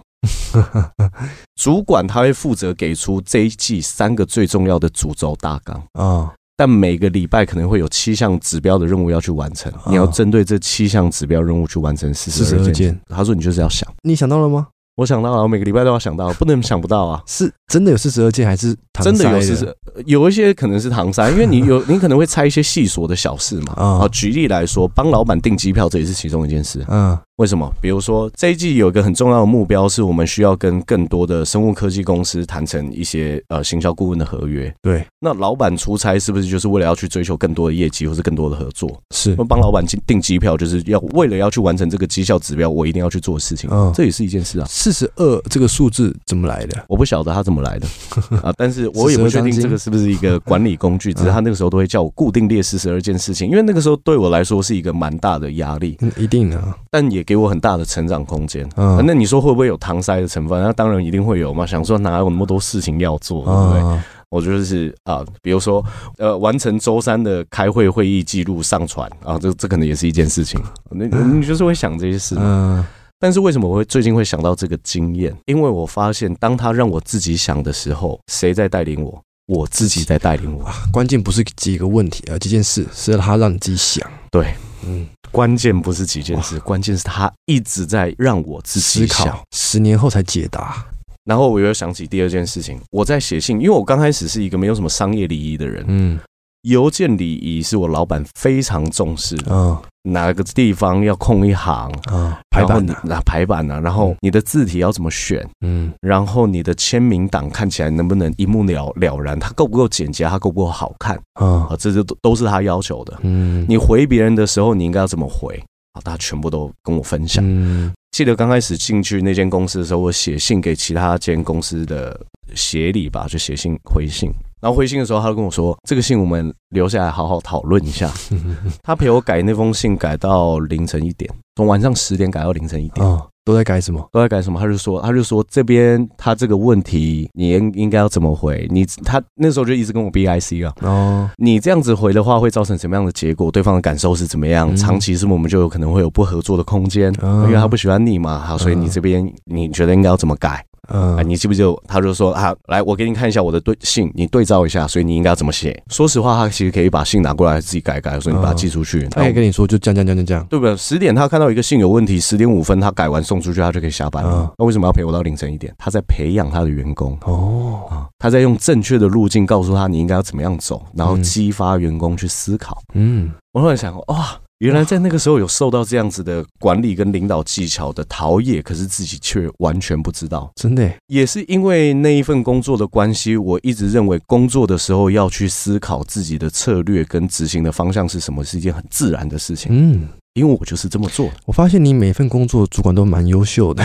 [1.55, 6.33] 主管他会负责给出这一季三个最重要的主轴大纲啊。
[6.57, 12.97] 但每个礼拜可能会有七项指标的任务要去完成，你要针对这七项指标任务去完成四十二件。
[13.09, 17.21] 他说：“你就是要想，你想到了吗？”我想到了，我每个礼拜都要想到，不能想不到啊！
[17.27, 19.77] 是真的有四十二件，还是真的有四十？
[20.05, 23.73] 有一些可能是唐山，因为你有你可能会猜一些细琐的小事嘛。
[23.73, 26.81] 啊，举例来说，帮老板订机票，这也是其中一件事。
[26.87, 27.17] 嗯。
[27.37, 27.69] 为什么？
[27.81, 34.73] 比如说这一季有一个很重要的目标，是我们需要跟更多的生物科技公司谈成一些呃行销顾问的合约。
[34.81, 38.89] 对，那老板出差是不是就是为了要去追求更多的业绩，或是更多的合作？
[39.13, 43.69] 是，我帮老板订机票，就是要为了要去完成这个绩效指标，我一定要去做事情。
[43.69, 44.65] 嗯，这也是一件事啊。
[44.69, 46.85] 四十二这个数字怎么来的？
[46.87, 47.87] 我不晓得它怎么来的
[48.41, 51.13] 啊，但是我也不确定这个是不是一个管理工具。
[51.15, 55.97] 只是他那个时候都会叫我固定列四十二件事情，因为那个时候对我来说是一个蛮大的压力。
[55.99, 58.05] 嗯，一定的，但也给我很大的成。
[58.05, 60.61] 长空间，嗯，那你说会不会有搪塞的成分？
[60.61, 61.65] 那当然一定会有嘛。
[61.65, 63.99] 想说哪有那么多事情要做，对不对？
[64.29, 65.83] 我觉得是啊，比如说
[66.19, 70.61] 呃，完成周三的开会会议记录上传啊，这这可能也是一件事情。
[70.91, 72.85] 你你就是会想这些事，嗯。
[73.19, 75.35] 但是为什么我会最近会想到这个经验？
[75.45, 79.19] 因为我发现，当他让我自己想的时候，谁在带领我？
[79.47, 80.63] 我自己在带领我。
[80.91, 84.07] 关键不是几个问题啊，几件事，是他让你自己想。
[84.29, 84.53] 对，
[84.85, 85.07] 嗯。
[85.35, 90.81] 关键不是几件事，关键是他一直在让我自己想，思考，十年后才解答。
[91.25, 96.17] 然后我又想起第二件事情，我在写信，因为我刚开始是一个没有什么商业利益的人，嗯，
[96.65, 99.53] 邮件礼仪是我老板非常重视的。
[99.53, 102.39] 嗯，哪个地方要空一行啊？
[102.49, 105.47] 排版啊，排版啊，然后你的字体要怎么选？
[105.61, 109.39] 嗯，然后你的签名档看起来能不能一目了了然？
[109.39, 110.25] 它够不够简洁？
[110.25, 111.15] 它够不够好看？
[111.33, 113.19] 啊，这些都都是他要求的。
[113.21, 115.55] 嗯，你回别人的时候，你应该要怎么回？
[115.93, 117.43] 啊，大家全部都跟我分享。
[117.47, 122.19] 嗯，记得刚开始进去那间公司的时候，我写信给其他间公司的
[122.55, 124.33] 协理吧，就写信回信。
[124.61, 128.11] 然后回信的时候，他就跟我说：“这个信我们留下来好好讨论一下。
[128.81, 133.05] ”他陪我改那封信，改到凌晨一点，从晚上十点改到凌晨一点。
[133.05, 134.03] 哦，都在改什么？
[134.11, 134.59] 都在改什么？
[134.59, 138.67] 他就说：“他就说这边他这个问题，你应应该要怎么回？
[138.71, 140.73] 你他那时候就一直跟我 B I C 啊。
[140.81, 143.51] 哦，你这样子回的话，会造成什么样的结果？
[143.51, 144.75] 对方的感受是怎么样？
[144.75, 147.13] 长期是不是我们就有可能会有不合作的空间？
[147.21, 148.39] 因为他不喜欢你嘛。
[148.39, 151.75] 好，所以你这边你觉得应该要怎么改？”嗯，你记不记得？
[151.87, 155.81] 他就说啊，来，我给你看一下我的对信，你对照一下，所以你应该要怎么写？
[155.89, 159.07] 说实话，他其实可以把信拿过来自己改改，所以你把它寄出去。
[159.09, 160.75] 他可以跟你说，就这样这样这样这样，对不对？
[160.77, 164.51] 十点他看到一个信有问题，十点五分他改完送出去，他就可以下班了。
[164.57, 165.73] 那为什么要陪我到凌晨一点？
[165.77, 172.81] 他在培养他的员工哦，啊，他在用正确的路径告诉他你应该要怎么样走，然后激发员工去思考。
[172.93, 174.39] 嗯，我突然想，哇。
[174.59, 180.49] 原来在那个时候有受到这样子的管理跟领导技巧的陶冶，可是自己却完全不知道。
[180.55, 189.71] 真的，也是因为那一份工作的关系，我一直认为工作的时候要去思考自己的策略跟执行的方向是什么，是一件很自然的事情。
[189.71, 191.29] 嗯，因为我就是这么做。
[191.45, 193.83] 我发现你每份工作主管都蛮优秀的，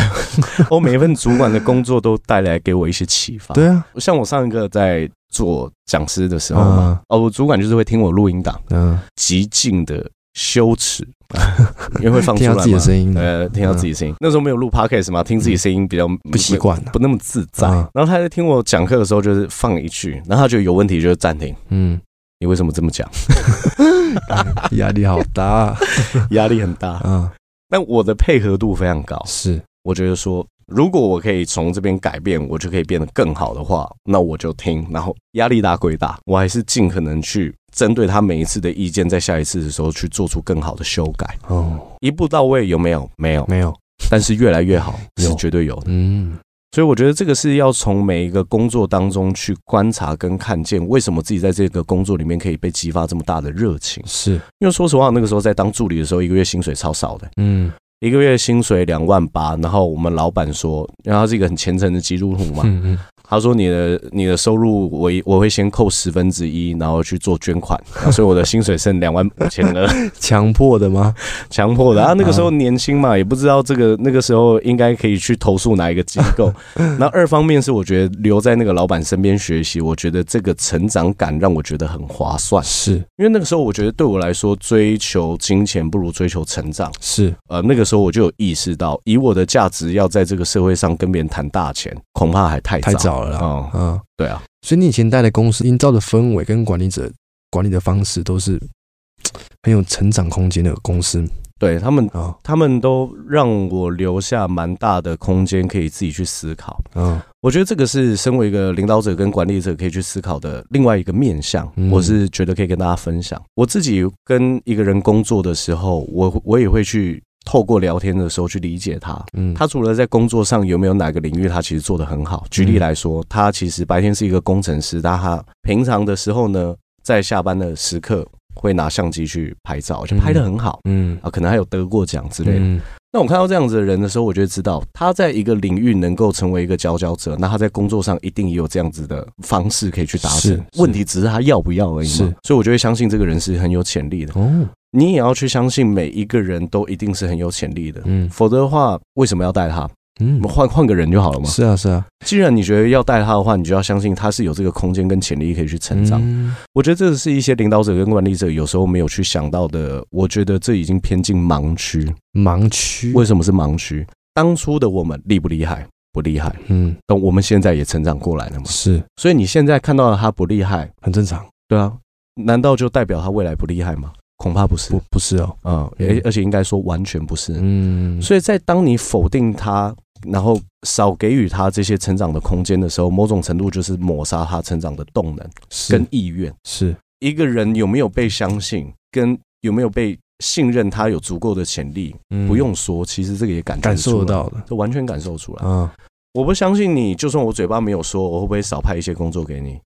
[0.71, 3.53] 我 每一份主管的工作都带来给我一些启发。
[3.57, 10.09] 对啊，像我上一个在做讲师的时候嘛，哦，我主管就是会听我录音档，嗯，极尽的。
[10.35, 11.07] 羞耻，
[12.01, 14.15] 因为会放出来，听到自己的声音，呃，听到自己声音。
[14.21, 17.69] 那时候没有录 podcast 嘛，听自己声音比较不习惯，不那么自在。
[17.69, 21.55] 然后他在听我讲课的时候，就是放一句，然后他觉得有问题，就暂停。
[21.71, 22.01] 嗯，
[22.39, 23.09] 你为什么这么讲？
[24.73, 25.77] 压力好大，
[26.31, 27.01] 压力很大。
[27.05, 27.29] 嗯，
[27.69, 29.21] 但我的配合度非常高。
[29.27, 34.87] 是，我觉得说，如果我可以从这边改变，我就可以变得更好的话，那我就听。
[34.91, 37.55] 然后压力大归大，我还是尽可能去。
[37.73, 41.37] 针对他每一次的意见，在下一次的时候去做出更好的修改。
[41.49, 43.11] 哦，一步到位有没有？
[43.17, 43.75] 没有，没有。
[44.09, 45.83] 但是越来越好是绝对有的。
[45.87, 46.39] 嗯，
[46.73, 54.03] 所以我觉得这个是要从每一个工作当中去观察跟看见，为什么自己在这个工作里面可以被激发这么大的热情？
[54.07, 57.31] 是因为说实话，那个时候在当助理的时候，一个月薪水超少的。
[57.37, 62.63] 嗯，一个月薪水两万八，然后我们老板说，因为他是一个很虔诚的基督徒嘛。
[62.65, 62.99] 嗯嗯。
[63.31, 69.89] 他说：“你的你的收入，我我会先扣十分之一，然后去做捐款， 所以我的薪水剩两万五千了。
[70.19, 71.15] 强迫的吗？
[71.49, 72.13] 强迫的啊！
[72.15, 76.53] 那个时候年轻嘛，也不知道这个那个时候应该可以去投诉哪一个机构。
[76.99, 82.65] 那二方面是我觉得留在那个老板身边学习，我觉得这个成长感让我觉得很划算。
[82.65, 86.91] 是因为那个时候我觉得对我来说，追求金钱不如追求成长。
[87.01, 97.11] 是呃，那个时候我就有意识到，以我的价值要在这个社会上跟别人谈大钱，恐怕还太太早。”哦，嗯，对啊，所以你以前待的公司营造的氛围跟管理者
[97.51, 98.61] 管理的方式都是
[99.63, 101.23] 很有成长空间的公司，
[101.59, 102.09] 对他们，
[102.43, 106.81] 他们都让我留下蛮大的空间可以自己去思考。
[106.95, 113.41] 嗯，我觉得这个是身为一个领导者跟管理者可以去思考的另外一个面向，我是觉得可以跟大家分享。
[113.55, 117.23] 我自己跟一个人工作的时候，我我也会去。
[117.45, 122.45] 透过聊天的时候去理解他，嗯，他除了在工作上有没有哪个领域他其实做得很好？
[122.51, 132.81] 举例来说，他其实白天是一个工程师，但他平常的时候呢，在下班的时刻会拿相机去拍照，就拍得很好，嗯啊，可能还有得过奖之类的。
[133.13, 140.65] 那我看到这样子的人的时候，我就知道他在一个领域能够成为一个佼佼者，那他在工作上一定也有这样子的方式可以去达成。
[140.77, 142.07] 问题只是他要不要而已。
[142.07, 144.33] 是，所以我就会相信这个人是很有潜力的。
[144.39, 144.69] 哦。
[144.93, 149.89] 你也要去相信每一个人都一定是很有潜力的，嗯，否则的话，为什么要带他？
[150.21, 151.47] 嗯，我们换换个人就好了嘛。
[151.47, 152.05] 是啊，是啊。
[152.27, 156.21] 既然你觉得要带他的话，你就要相信他是有这个空间跟潜力可以去成长。
[156.23, 160.05] 嗯，我觉得这是一些领导者跟管理者有时候没有去想到的。
[160.11, 162.13] 我觉得这已经偏进盲区。
[162.35, 163.13] 盲区？
[163.15, 164.07] 为什么是盲区？
[164.35, 165.87] 当初的我们厉不厉害？
[166.13, 166.55] 不厉害。
[166.67, 168.65] 嗯，但我们现在也成长过来了嘛。
[168.67, 169.03] 是。
[169.17, 171.47] 所以你现在看到他不厉害，很正常。
[171.67, 171.91] 对啊，
[172.35, 174.13] 难道就代表他未来不厉害吗？
[174.41, 179.95] 恐怕不是，不不是哦，嗯，而而且应该说完全不是，嗯，所以在当你否定他，
[180.27, 185.47] 然后少给予他这些成长的空间的时候，某种程度就是抹杀他成长的动能
[185.91, 186.51] 跟意愿。
[186.65, 186.97] 是。
[187.19, 192.17] 一个人有没有被相信，跟有没有被信任，他有足够的潜力，
[192.49, 195.63] 不用说，其实这个也感感受到的，就完全感受出来。
[195.63, 195.87] 嗯，
[196.33, 199.79] 我不相信你，就算我嘴巴没有说，我会不会少派一些工作给你？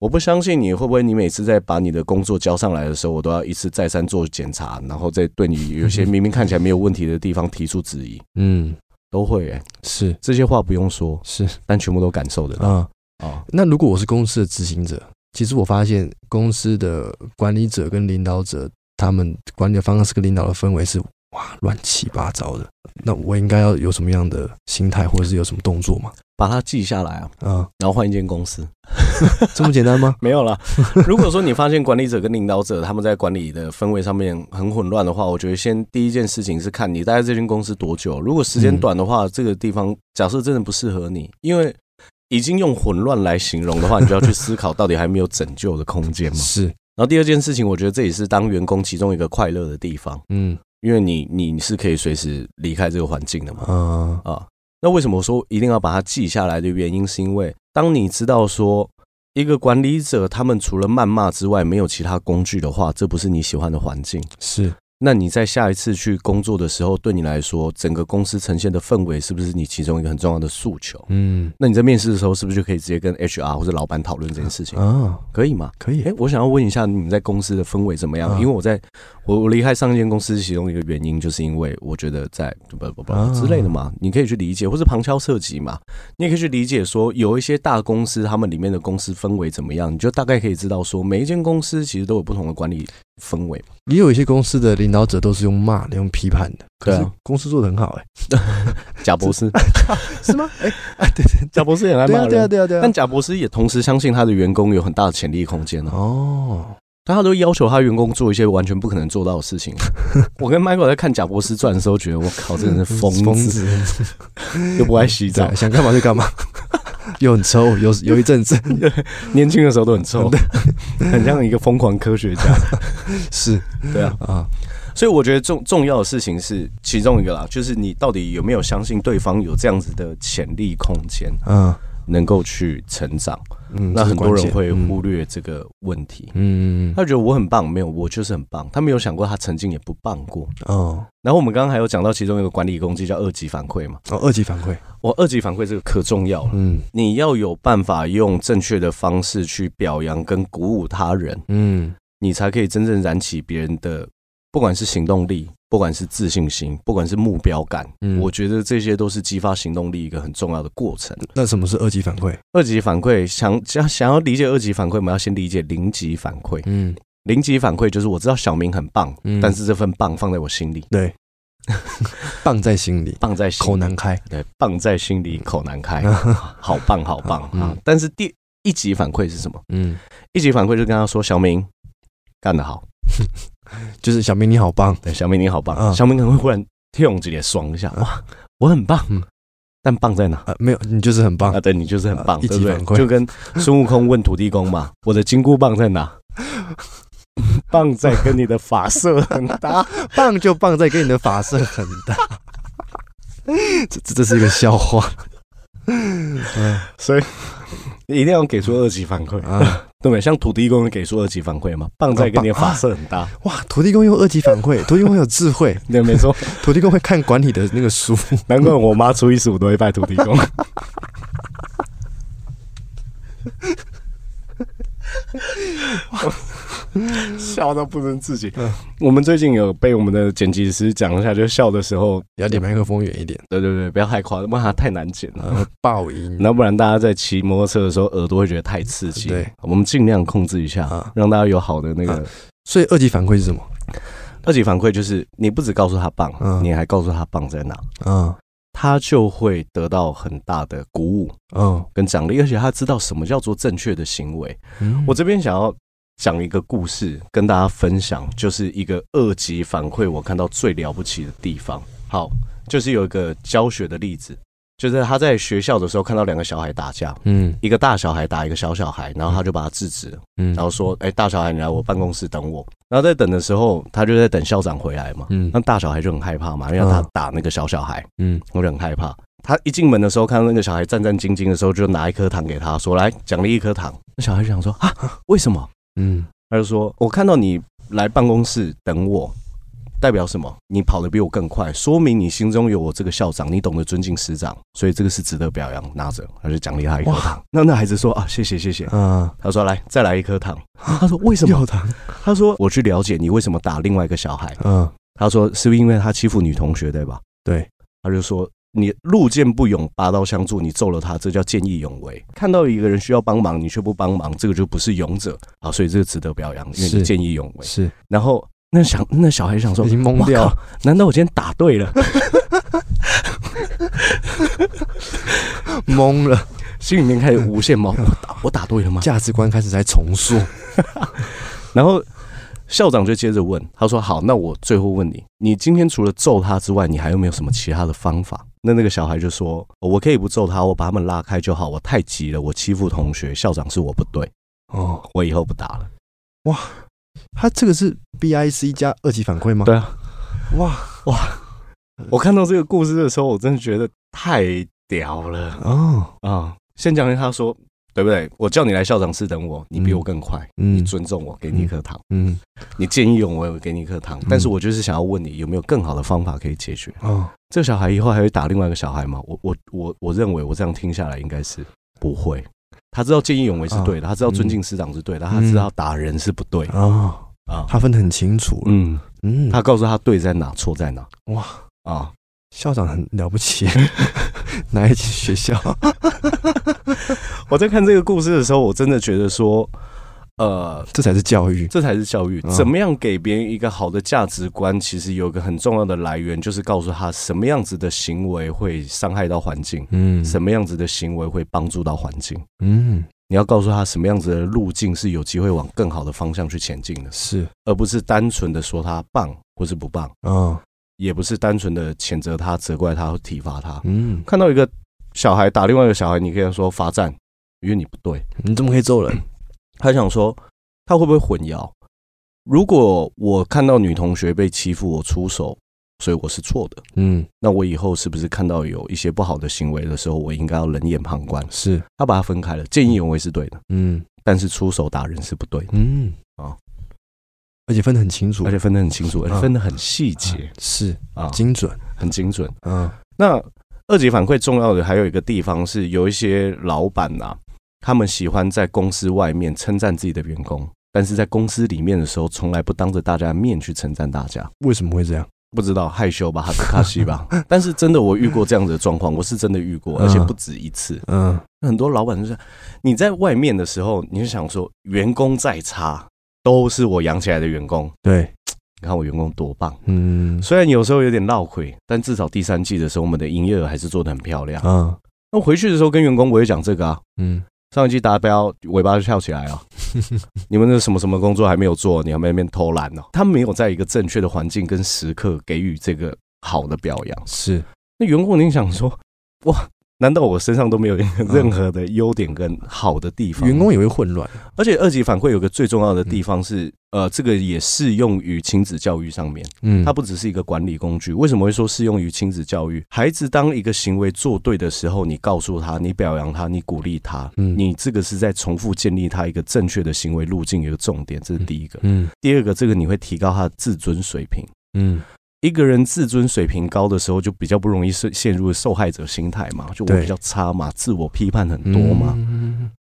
[0.00, 8.18] 我不相信你会不会，你每次在把你的工作交上来的时候，我都要一次再三做检查，然后再对你有些明明看起来没有问题的地方提出质疑。
[8.36, 8.74] 嗯，
[9.10, 12.66] 都会哎、欸，是这些话不用说，是，但全部都感受得到。
[12.66, 12.88] 啊、
[13.22, 15.02] 嗯哦，那如果我是公司的执行者，
[15.34, 20.98] 其实我发现公司的管理者跟领导者，他们管理的方式跟领导的氛围是
[21.32, 22.66] 哇乱七八糟的。
[23.04, 26.10] 那我应该要有什么样的心态，或者是有什么动作吗？
[26.36, 28.66] 把它记下来啊，嗯，然后换一间公司，
[29.54, 30.14] 这么简单吗？
[30.20, 30.58] 没有了。
[31.06, 38.20] 如果说你发现管理者跟领导者他们在管理的氛围上面很混乱的话，我觉得先第一件事情是看你待在这间公司多久。
[38.20, 41.74] 如果时间短的话，这个地方假设真的不适合你，因为
[42.28, 46.36] 已经用混乱来形容的话，你就要去思考到底还没有拯救的空间嘛。
[46.36, 46.64] 是。
[46.64, 54.46] 然后第二件事情，我觉得这也是当员工其中一个快乐的地方，嗯，因为你你是可以随时离开这个环境的嘛，啊啊。
[54.82, 58.88] 那为什么说一定要把它记下来的原因，是因为当你知道说
[59.34, 64.20] 一个管理者他们除了谩骂之外没有其他工具的话，这不是你喜欢的环境。
[64.40, 64.74] 是。
[65.02, 71.02] 那你在下一次去工作的时候，对你来说，整个公司呈现的氛围是不是你其中一个很重要的诉求？
[71.08, 74.78] 嗯，那你在面试的时候，是不是就可以直接跟 HR 或者老板讨论这件事情？
[74.78, 75.70] 啊，可以吗？
[75.78, 76.02] 可以。
[76.02, 78.38] 哎，我想要问一下，你们在公司的氛围怎么样？
[78.38, 78.78] 因为我在
[79.24, 85.80] 我我离开上一间公司，其中一个原因就是因为我觉得在不不不之类的嘛，你可以去理解，或是旁敲侧击嘛，
[86.18, 92.86] 你也可以去理解说，有一些大公司他们里面的公司氛围怎么样，你就大概可以知道说，每一间公司其实都有不同的管理
[93.20, 93.62] 氛围。
[93.90, 98.04] 也有一些公司的领导者都是用骂的、用批判的，可是公司做的很好哎、
[98.36, 98.40] 欸。
[99.02, 99.50] 贾博士
[100.22, 100.48] 是吗？
[100.60, 102.80] 哎 哎，对对，贾博士也来骂人，对啊对啊对啊。
[102.82, 106.64] 但贾博士也同时相信他的员工有很大的潜力空间哦。
[107.02, 109.74] 但他都要求他员工做一些完全不可能做到的事情。
[110.38, 113.66] 我跟 Michael 在看《贾博士传》的时候，觉得我靠，这人是疯疯子，
[114.78, 116.26] 又不爱洗澡，想干嘛就干嘛。
[117.20, 118.58] 又很臭， 有有一阵子，
[119.32, 120.30] 年轻的时候都很臭，
[120.98, 122.42] 很像一个疯狂科学家。
[123.30, 123.60] 是，
[123.92, 124.44] 对啊，啊，
[124.94, 131.74] 所以我觉得重重要的事情是其中一个啦，就是你到底有没有相信对方有这样子的潜力空间，嗯，
[132.06, 133.38] 能够去成长。
[133.50, 136.30] 嗯，那很多人会忽略这个问题。
[136.34, 138.68] 嗯，他觉得我很棒，没有，我就是很棒。
[138.72, 140.48] 他没有想过他曾经也不棒过。
[140.66, 143.98] 哦，然后我们刚刚还有讲到其中一个管理攻击叫二级反馈嘛？
[144.10, 146.50] 哦，二级反馈，我二级反馈这个可重要了。
[146.54, 151.40] 嗯，你要有办法用正确的方式去表扬跟鼓舞他人。
[151.48, 154.08] 嗯，你才可以真正燃起别人的，
[154.50, 155.50] 不管是行动力。
[155.70, 161.16] 不管是自信心，不管是目标感，嗯，我觉得这些都是激发行动力一个很重要的过程。
[161.32, 162.36] 那什么是二级反馈？
[162.52, 166.60] 二级反馈想想想要理解二级反馈，我们要先理解零级反馈。
[166.66, 170.84] 嗯，零级反馈就是我知道小明很棒，嗯，但是这份棒放在我心里。
[170.90, 171.14] 对，
[172.42, 174.20] 棒在心里，棒在口难开。
[174.28, 176.02] 对，棒在心里口难开。
[176.58, 177.76] 好棒，好棒啊！
[177.84, 178.34] 但是第
[178.64, 179.62] 一级反馈是什么？
[179.68, 179.96] 嗯，
[180.32, 181.64] 一级反馈就跟他说：“小明
[182.40, 182.82] 干得好。”
[184.02, 188.22] 就是小明你好棒，对，小明你好棒，嗯、小明可能会忽然跳起来爽一下，哇，
[188.58, 189.22] 我很棒，嗯、
[189.82, 190.42] 但棒在哪？
[190.46, 191.52] 呃，没有，你就是很棒。
[191.52, 196.10] 啊，对，你就是很棒，一级反馈，就跟孙悟空问土地公嘛， 我的金箍棒在哪？
[197.70, 202.16] 棒在跟你的发色很搭， 棒就棒在跟你的发色很搭，
[203.88, 205.08] 这这这是一个笑话，
[205.86, 206.40] 嗯，
[206.98, 207.22] 所以。
[208.10, 209.58] 一定要给出二级反馈啊，
[210.02, 210.20] 对不对？
[210.20, 213.28] 像土地公给出二级反馈嘛，棒在跟你的发色很搭。
[213.44, 220.36] 哇，土地公用二级反馈， 土地公有智慧，对，没错，土地公会看管理的那个书，难怪我妈初一十五都会拜土地公。
[227.38, 228.52] 笑到不能自己。
[229.00, 233.38] 我们最近有被我们的剪辑师讲一下，就笑的时候要离麦克风远一点。
[233.48, 236.36] 对对对，不要太夸张，不然它太难剪了， 爆音。
[236.40, 239.28] 那不然大家在骑摩托车的时候耳朵会觉得太刺激。
[239.28, 242.24] 对，我们尽量控制一下，让大家有好的那个。
[242.64, 243.60] 所以二级反馈是什么？
[244.44, 248.34] 二级反馈就是你不只告诉他棒，你还告诉他棒在哪，嗯，
[248.72, 254.58] 他就会得到很大的鼓舞，嗯，跟奖励，而且他知道什么叫做正确的行为。
[255.06, 255.72] 我这边想要。
[256.20, 261.82] 讲一个故事跟大家分享，就是一个二级反馈，我看到最了不起的地方。
[262.08, 262.28] 好，
[262.68, 264.36] 就是有一个教学的例子，
[264.76, 272.66] 就是他在学校的时候看到两个小孩打架，嗯，一个大小孩打一个小小孩，然后他就把他制止了，嗯，然后说，哎，大小孩你来我办公室等我。
[272.90, 279.16] 然后在等的时候，他就在等校长回来嘛，嗯，那大小孩就很害怕嘛，因为他打那个小小孩，嗯，我就很害怕。
[279.42, 283.94] 他一进门的时候，看到那个小孩战战兢兢的时候，就拿一颗糖给他说，来奖励一颗糖。
[284.16, 284.94] 那小孩就想说啊，
[285.28, 285.66] 为什么？
[285.96, 287.60] 嗯，他就说：“我看到你
[287.90, 289.32] 来办公室等我，
[290.00, 290.54] 代表什么？
[290.68, 295.82] 你跑得比我更快，说明你心中有我这个校长，你懂得尊敬师长，所以这个是值得表扬。
[295.94, 297.42] 拿着，他就奖励他一颗糖。
[297.50, 298.88] 那那孩子说啊，谢谢谢谢。
[298.92, 300.58] 嗯，他说来再来一颗糖。
[300.78, 301.64] 他说为什么？
[301.66, 301.86] 糖？
[302.22, 304.56] 他说我去了解你为什么打另外一个小孩。
[304.64, 307.20] 嗯，他说是不是因为他欺负女同学对吧？
[307.44, 307.68] 对，
[308.02, 308.48] 他就说。
[308.72, 312.24] 你路见不勇，拔刀相助，你揍了他，这叫见义勇为。
[312.34, 315.72] 看到一个人需要帮忙，你却不帮忙，这个就不是勇者啊！
[315.72, 317.66] 所以这个值得表扬，因为你见义勇为。
[317.66, 317.90] 是。
[318.08, 320.48] 然后那想那小孩想说，已经懵掉，
[320.84, 321.92] 难道我今天打对了？
[325.86, 326.46] 懵了，
[326.78, 327.90] 心里面开始无限毛。
[327.90, 329.00] 我打我打对了吗？
[329.00, 330.40] 价值观开始在重塑。
[331.74, 332.00] 然后。
[332.70, 341.68] 校长就接着问，他说：“好，那我最后问你，你今天除了揍他之外，你还有没有什么其他的方法？”那那个小孩就说：“我可以不揍他，我把他们拉开就好。
[341.68, 344.30] 我太急了，我欺负同学，校长是我不对。
[344.72, 345.90] 哦，我以后不打了。”
[346.44, 346.58] 哇，
[347.32, 349.64] 他这个是 B I C 加二级反馈吗？
[349.64, 349.96] 对啊。
[350.58, 351.16] 哇哇，
[352.10, 354.44] 我看到这个故事的时候，我真的觉得太
[354.88, 355.58] 屌了。
[355.62, 357.56] 哦啊，先讲一下他说。
[357.92, 358.30] 对不对？
[358.36, 362.38] 我叫你来校长室等我，你比我更快，嗯、你尊重我，给你一颗糖，嗯，
[362.76, 364.18] 你见义勇为，我给你一颗糖。
[364.20, 366.92] 嗯、但是我就是想要问你，有没有更好的方法可以解决？
[367.00, 369.20] 哦，这个小孩以后还会打另外一个小孩吗？
[369.26, 371.64] 我我我我认为我这样听下来应该是
[371.98, 372.44] 不会。
[372.92, 377.16] 他知道见义勇为是对的，他知道尊敬师长是对的，他知道打人是不对的啊
[377.46, 378.62] 啊，他分得很清楚。
[378.66, 381.06] 嗯嗯，他告诉他对在哪，错在哪。
[381.26, 381.44] 哇
[381.84, 382.12] 啊！
[382.56, 383.68] 校长很了不起，
[384.72, 385.54] 哪一间学校？
[387.50, 389.68] 我在看这个故事的时候，我真的觉得说，
[390.36, 392.40] 呃，这才是教育，这才是教育。
[392.42, 394.78] 怎么样给别人一个好的价值观？
[394.78, 410.56] 其实有一个很重要的来源，就是告诉他什么样子的行为会伤害到环境，嗯，什么样子的行为会帮助到环境，嗯，你要告诉他什么样子的路径是有机会往更好的方向去前进的，是，而不是单纯的说他棒或是不棒，嗯。
[410.96, 413.80] 也不是单纯的谴责他、责怪他或体罚他。
[413.84, 414.68] 嗯，看到一个
[415.14, 417.10] 小孩打另外一个小孩，你可以说罚站，
[417.60, 419.22] 因为你不对，你怎么可以揍人？
[419.78, 420.36] 他想说，
[420.86, 421.70] 他会不会混淆？
[422.44, 425.56] 如果我看到女同学被欺负，我出手，
[426.02, 426.82] 所以我是错的。
[426.96, 431.44] 嗯，那我以后是不是看到有一些不好的行为的时候，我应该要冷眼旁观？
[431.50, 433.60] 是，他把它分开了，见义勇为是对的。
[433.68, 435.72] 嗯，但是出手打人是不对的。
[435.72, 436.56] 嗯，啊。
[437.66, 442.50] 而且分得很清楚，而且分得很清楚，而且分得很细节，是啊，精准，很精准。
[442.62, 443.40] 嗯，那
[443.86, 447.36] 二级反馈重要的还有一个地方是，有一些老板呐，
[447.80, 454.48] 他们喜欢在公司外面称赞自己的员工，但是在公司里面的时候，从来不当着大家的面去称赞大家。
[454.60, 455.26] 为什么会这样？
[455.56, 457.26] 不知道，害羞吧，哈斯卡西吧。
[457.48, 461.00] 但是真的，我遇过这样子的状况，我是真的遇过，而且不止一次。
[461.08, 462.36] 嗯，很多老板就是
[462.82, 466.06] 你在外面的时候，你就想说，员工再差。
[466.42, 468.22] 都是我养起来的员工，对，
[468.80, 474.96] 你看我员工多棒，嗯，虽然有时候有点闹亏，但至少第三季的时候，我们的营业额还是做得很漂亮，嗯，
[475.32, 477.42] 那回去的时候跟员工我也讲这个啊，嗯，
[477.72, 479.62] 上一季达标，尾巴就翘起来了，
[480.50, 483.02] 你们的什么什么工作还没有做，你还没那边偷懒呢？
[483.12, 487.62] 他没有在一个正确的环境跟时刻给予这个好的表扬，是，
[487.98, 488.88] 那员工你想说，
[489.44, 489.54] 哇。
[490.00, 490.96] 难道我身上都没有
[491.28, 493.46] 任何的优点跟好的地方？
[493.46, 494.28] 员工也会混乱。
[494.56, 499.46] 而且二级反馈有个最重要的地方是，呃，这个也适用于亲子教育上面。
[499.60, 501.12] 嗯，它不只是一个管理工具。
[501.12, 502.82] 为什么会说适用于亲子教育？
[502.88, 511.78] 孩子当一个行为做对的时候，你告诉他，你表扬他，你鼓励他，嗯，你这个是在重复建立他一个正确的行为路径，一个重点，这是第一个。
[511.82, 514.42] 嗯，第二个，这个你会提高他的自尊水平。
[514.72, 515.02] 嗯。
[515.40, 522.16] 一个人自尊水平高的时候，就比较不容易陷陷入受害者心态嘛，就我比较差嘛，自我批判很多嘛。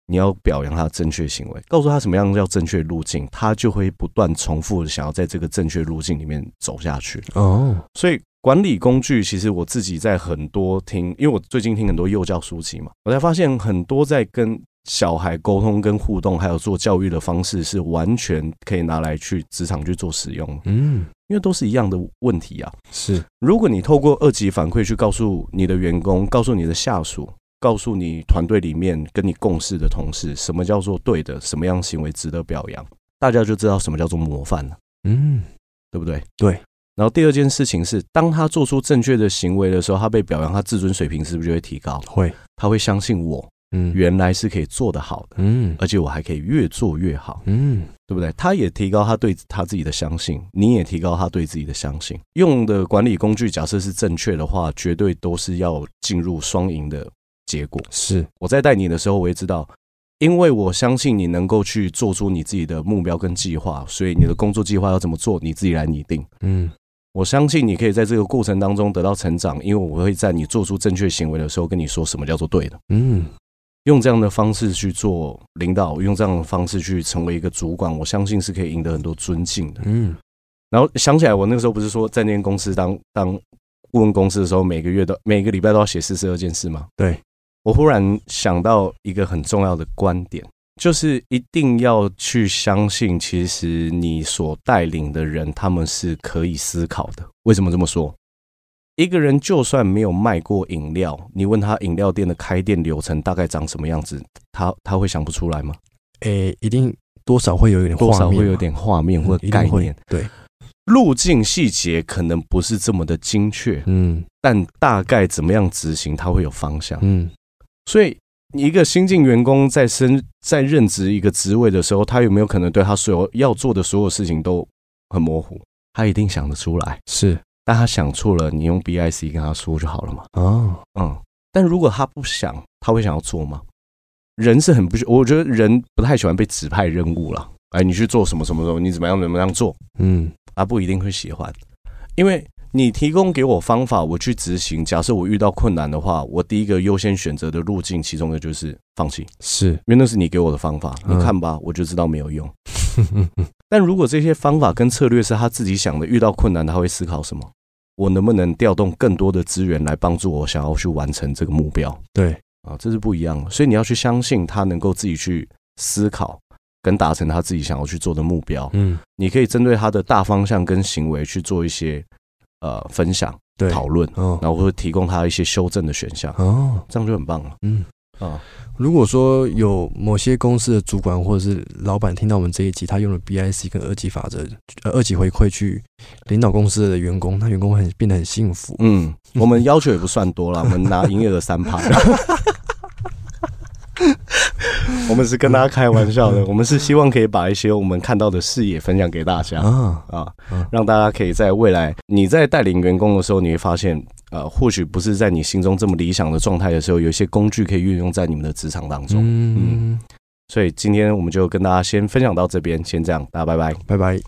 [0.09, 7.21] 你要表扬他的正确行为，告诉他什么样叫正确路径，他就会不断重复的想要在这个正确路径里面走下去。
[7.33, 14.57] 哦，所以管理工具其实我自己在很多听，因为我最近听很多幼教书籍嘛，我才发现很多在跟
[14.87, 20.59] 小孩沟通跟互动，还有做教育的方式是完全可以拿来去职场去做使用。
[20.65, 21.05] 嗯。
[21.27, 23.21] 因为都是一样的问题啊，是。
[23.39, 27.29] 如果你透过二级反馈去告诉你的员工、告诉你的下属、
[27.59, 32.85] 告诉你团队里面跟你共事的同事，什么叫做对的，什么样行为值得表扬，
[33.19, 34.77] 大家就知道什么叫做模范了。
[35.03, 35.43] 嗯，
[35.91, 36.23] 对不对？
[36.37, 36.57] 对。
[36.95, 42.01] 然后第二件事情是，当他做出正确的行为的时候，他被表扬，他自尊水平是不是就会提高？
[42.07, 43.45] 会，他会相信我。
[43.71, 48.31] 嗯，原来是可以做得好的，嗯，而且我还可以越做越好，嗯，对不对？
[48.37, 52.17] 他也提高他对他自己的相信，你也提高他对自己的相信。
[52.33, 57.05] 用的管理工具假设是正确的话，绝对都是要进入双赢的
[57.45, 57.81] 结果。
[57.89, 59.67] 是我在带你的时候，我也知道，
[60.19, 66.71] 因为我相信你能够去做出你自己的目标跟计划，所以你的工作计划要怎么做，你自己来拟定，嗯。
[67.13, 72.79] 我相信你可以在这个过程当中得到成长，因为我会在你做出正确行为的时候跟你说什么叫做对的。
[72.89, 73.25] 嗯，
[73.87, 79.81] 用这样的方式去做领导，用这样的方式去成为一个主管，我相信是可以赢得很多尊敬的。
[79.85, 80.13] 嗯，
[80.69, 83.33] 然后想起来，我那个时候不是说在那间公司当当
[83.89, 86.87] 顾问公司的时候，每个月都每个礼拜都要写四十二件事吗？
[86.97, 87.17] 对。
[87.63, 90.45] 我忽然想到一个很重要的观点，
[90.81, 97.25] 就是一定要去相信，其实你所带领的人他们是可以思考的。
[97.43, 98.13] 为什么这么说？
[98.97, 104.21] 一个人就算没有卖过饮料，你问他饮料店的开店流程大概长什么样子，
[104.51, 105.73] 他他会想不出来吗？
[106.21, 106.91] 诶，一定
[107.23, 109.95] 多少会有一点，多少会有点画面或者概念。
[110.07, 110.27] 对，
[110.85, 117.29] 路径细节可能不是这么的精确，嗯，但大概怎么样执行，他会有方向，嗯。
[117.85, 118.17] 所以，
[118.53, 124.67] 一个新进员工在升在任职一个职位的时候，他有没有可能对他所有要做的所有事情都
[125.09, 125.61] 很模糊？
[125.93, 127.39] 他一定想得出来，是。
[127.67, 130.23] 但他想错了，你用 BIC 跟他说就好了嘛。
[130.39, 131.13] 哦，嗯。
[131.51, 133.61] 但如果他不想，他会想要做吗？
[134.37, 137.49] 人是很不，我觉得人不太喜欢被指派任务了。
[137.71, 139.75] 哎，你去做什么什么什么，你怎么样怎么样做？
[139.99, 141.53] 嗯，他不一定会喜欢，
[142.15, 142.47] 因为。
[142.73, 144.83] 你提供给我方法，我去执行。
[144.83, 149.25] 假设我遇到困难的话，我第一个优先选择的路径，其中的就是放弃。
[149.39, 150.93] 是，因为那是你给我的方法。
[151.07, 152.47] 你看吧，我就知道没有用。
[153.69, 157.49] 但如果这些方法跟策略是他自己想的，遇到困难他会思考什么？
[157.97, 161.95] 我能不能调动更多的资源来帮助我想要去完成这个目标？
[162.13, 162.31] 对，
[162.61, 163.49] 啊，这是不一样的。
[163.49, 165.45] 所以你要去相信他能够自己去
[165.75, 166.39] 思考，
[166.81, 168.69] 跟达成他自己想要去做的目标。
[168.71, 172.01] 嗯，你可以针对他的大方向跟行为去做一些。
[172.59, 173.31] 呃，分享、
[173.69, 177.55] 讨论，然后会提供他一些修正的选项，哦，这样就很棒了。
[177.61, 177.85] 嗯
[178.17, 178.41] 啊，
[178.77, 184.45] 如果说有某些公司的主管或者是老板听到我们这一集，他用了 BIC 跟二级法则、
[184.83, 185.83] 呃二级回馈去
[186.29, 188.75] 领导公司的员工，那员工会很变得很幸福。
[188.79, 191.79] 嗯， 我们要求也不算多了，我们拿营业额三趴。
[195.09, 200.31] 我们是跟大家开玩笑的，我们是希望可以把一些我们看到的视野分享给大家啊啊，
[200.69, 203.99] 让大家可以在未来你在带领员工的时候，你会发现，
[204.31, 209.21] 呃，或许不是在你心中这么理想的状态的时候，有一些工具可以运用在你们的职场当中。
[209.23, 209.99] 嗯，
[210.49, 214.27] 所以今天我们就跟大家先分享到这边，先这样，大家拜拜，拜拜。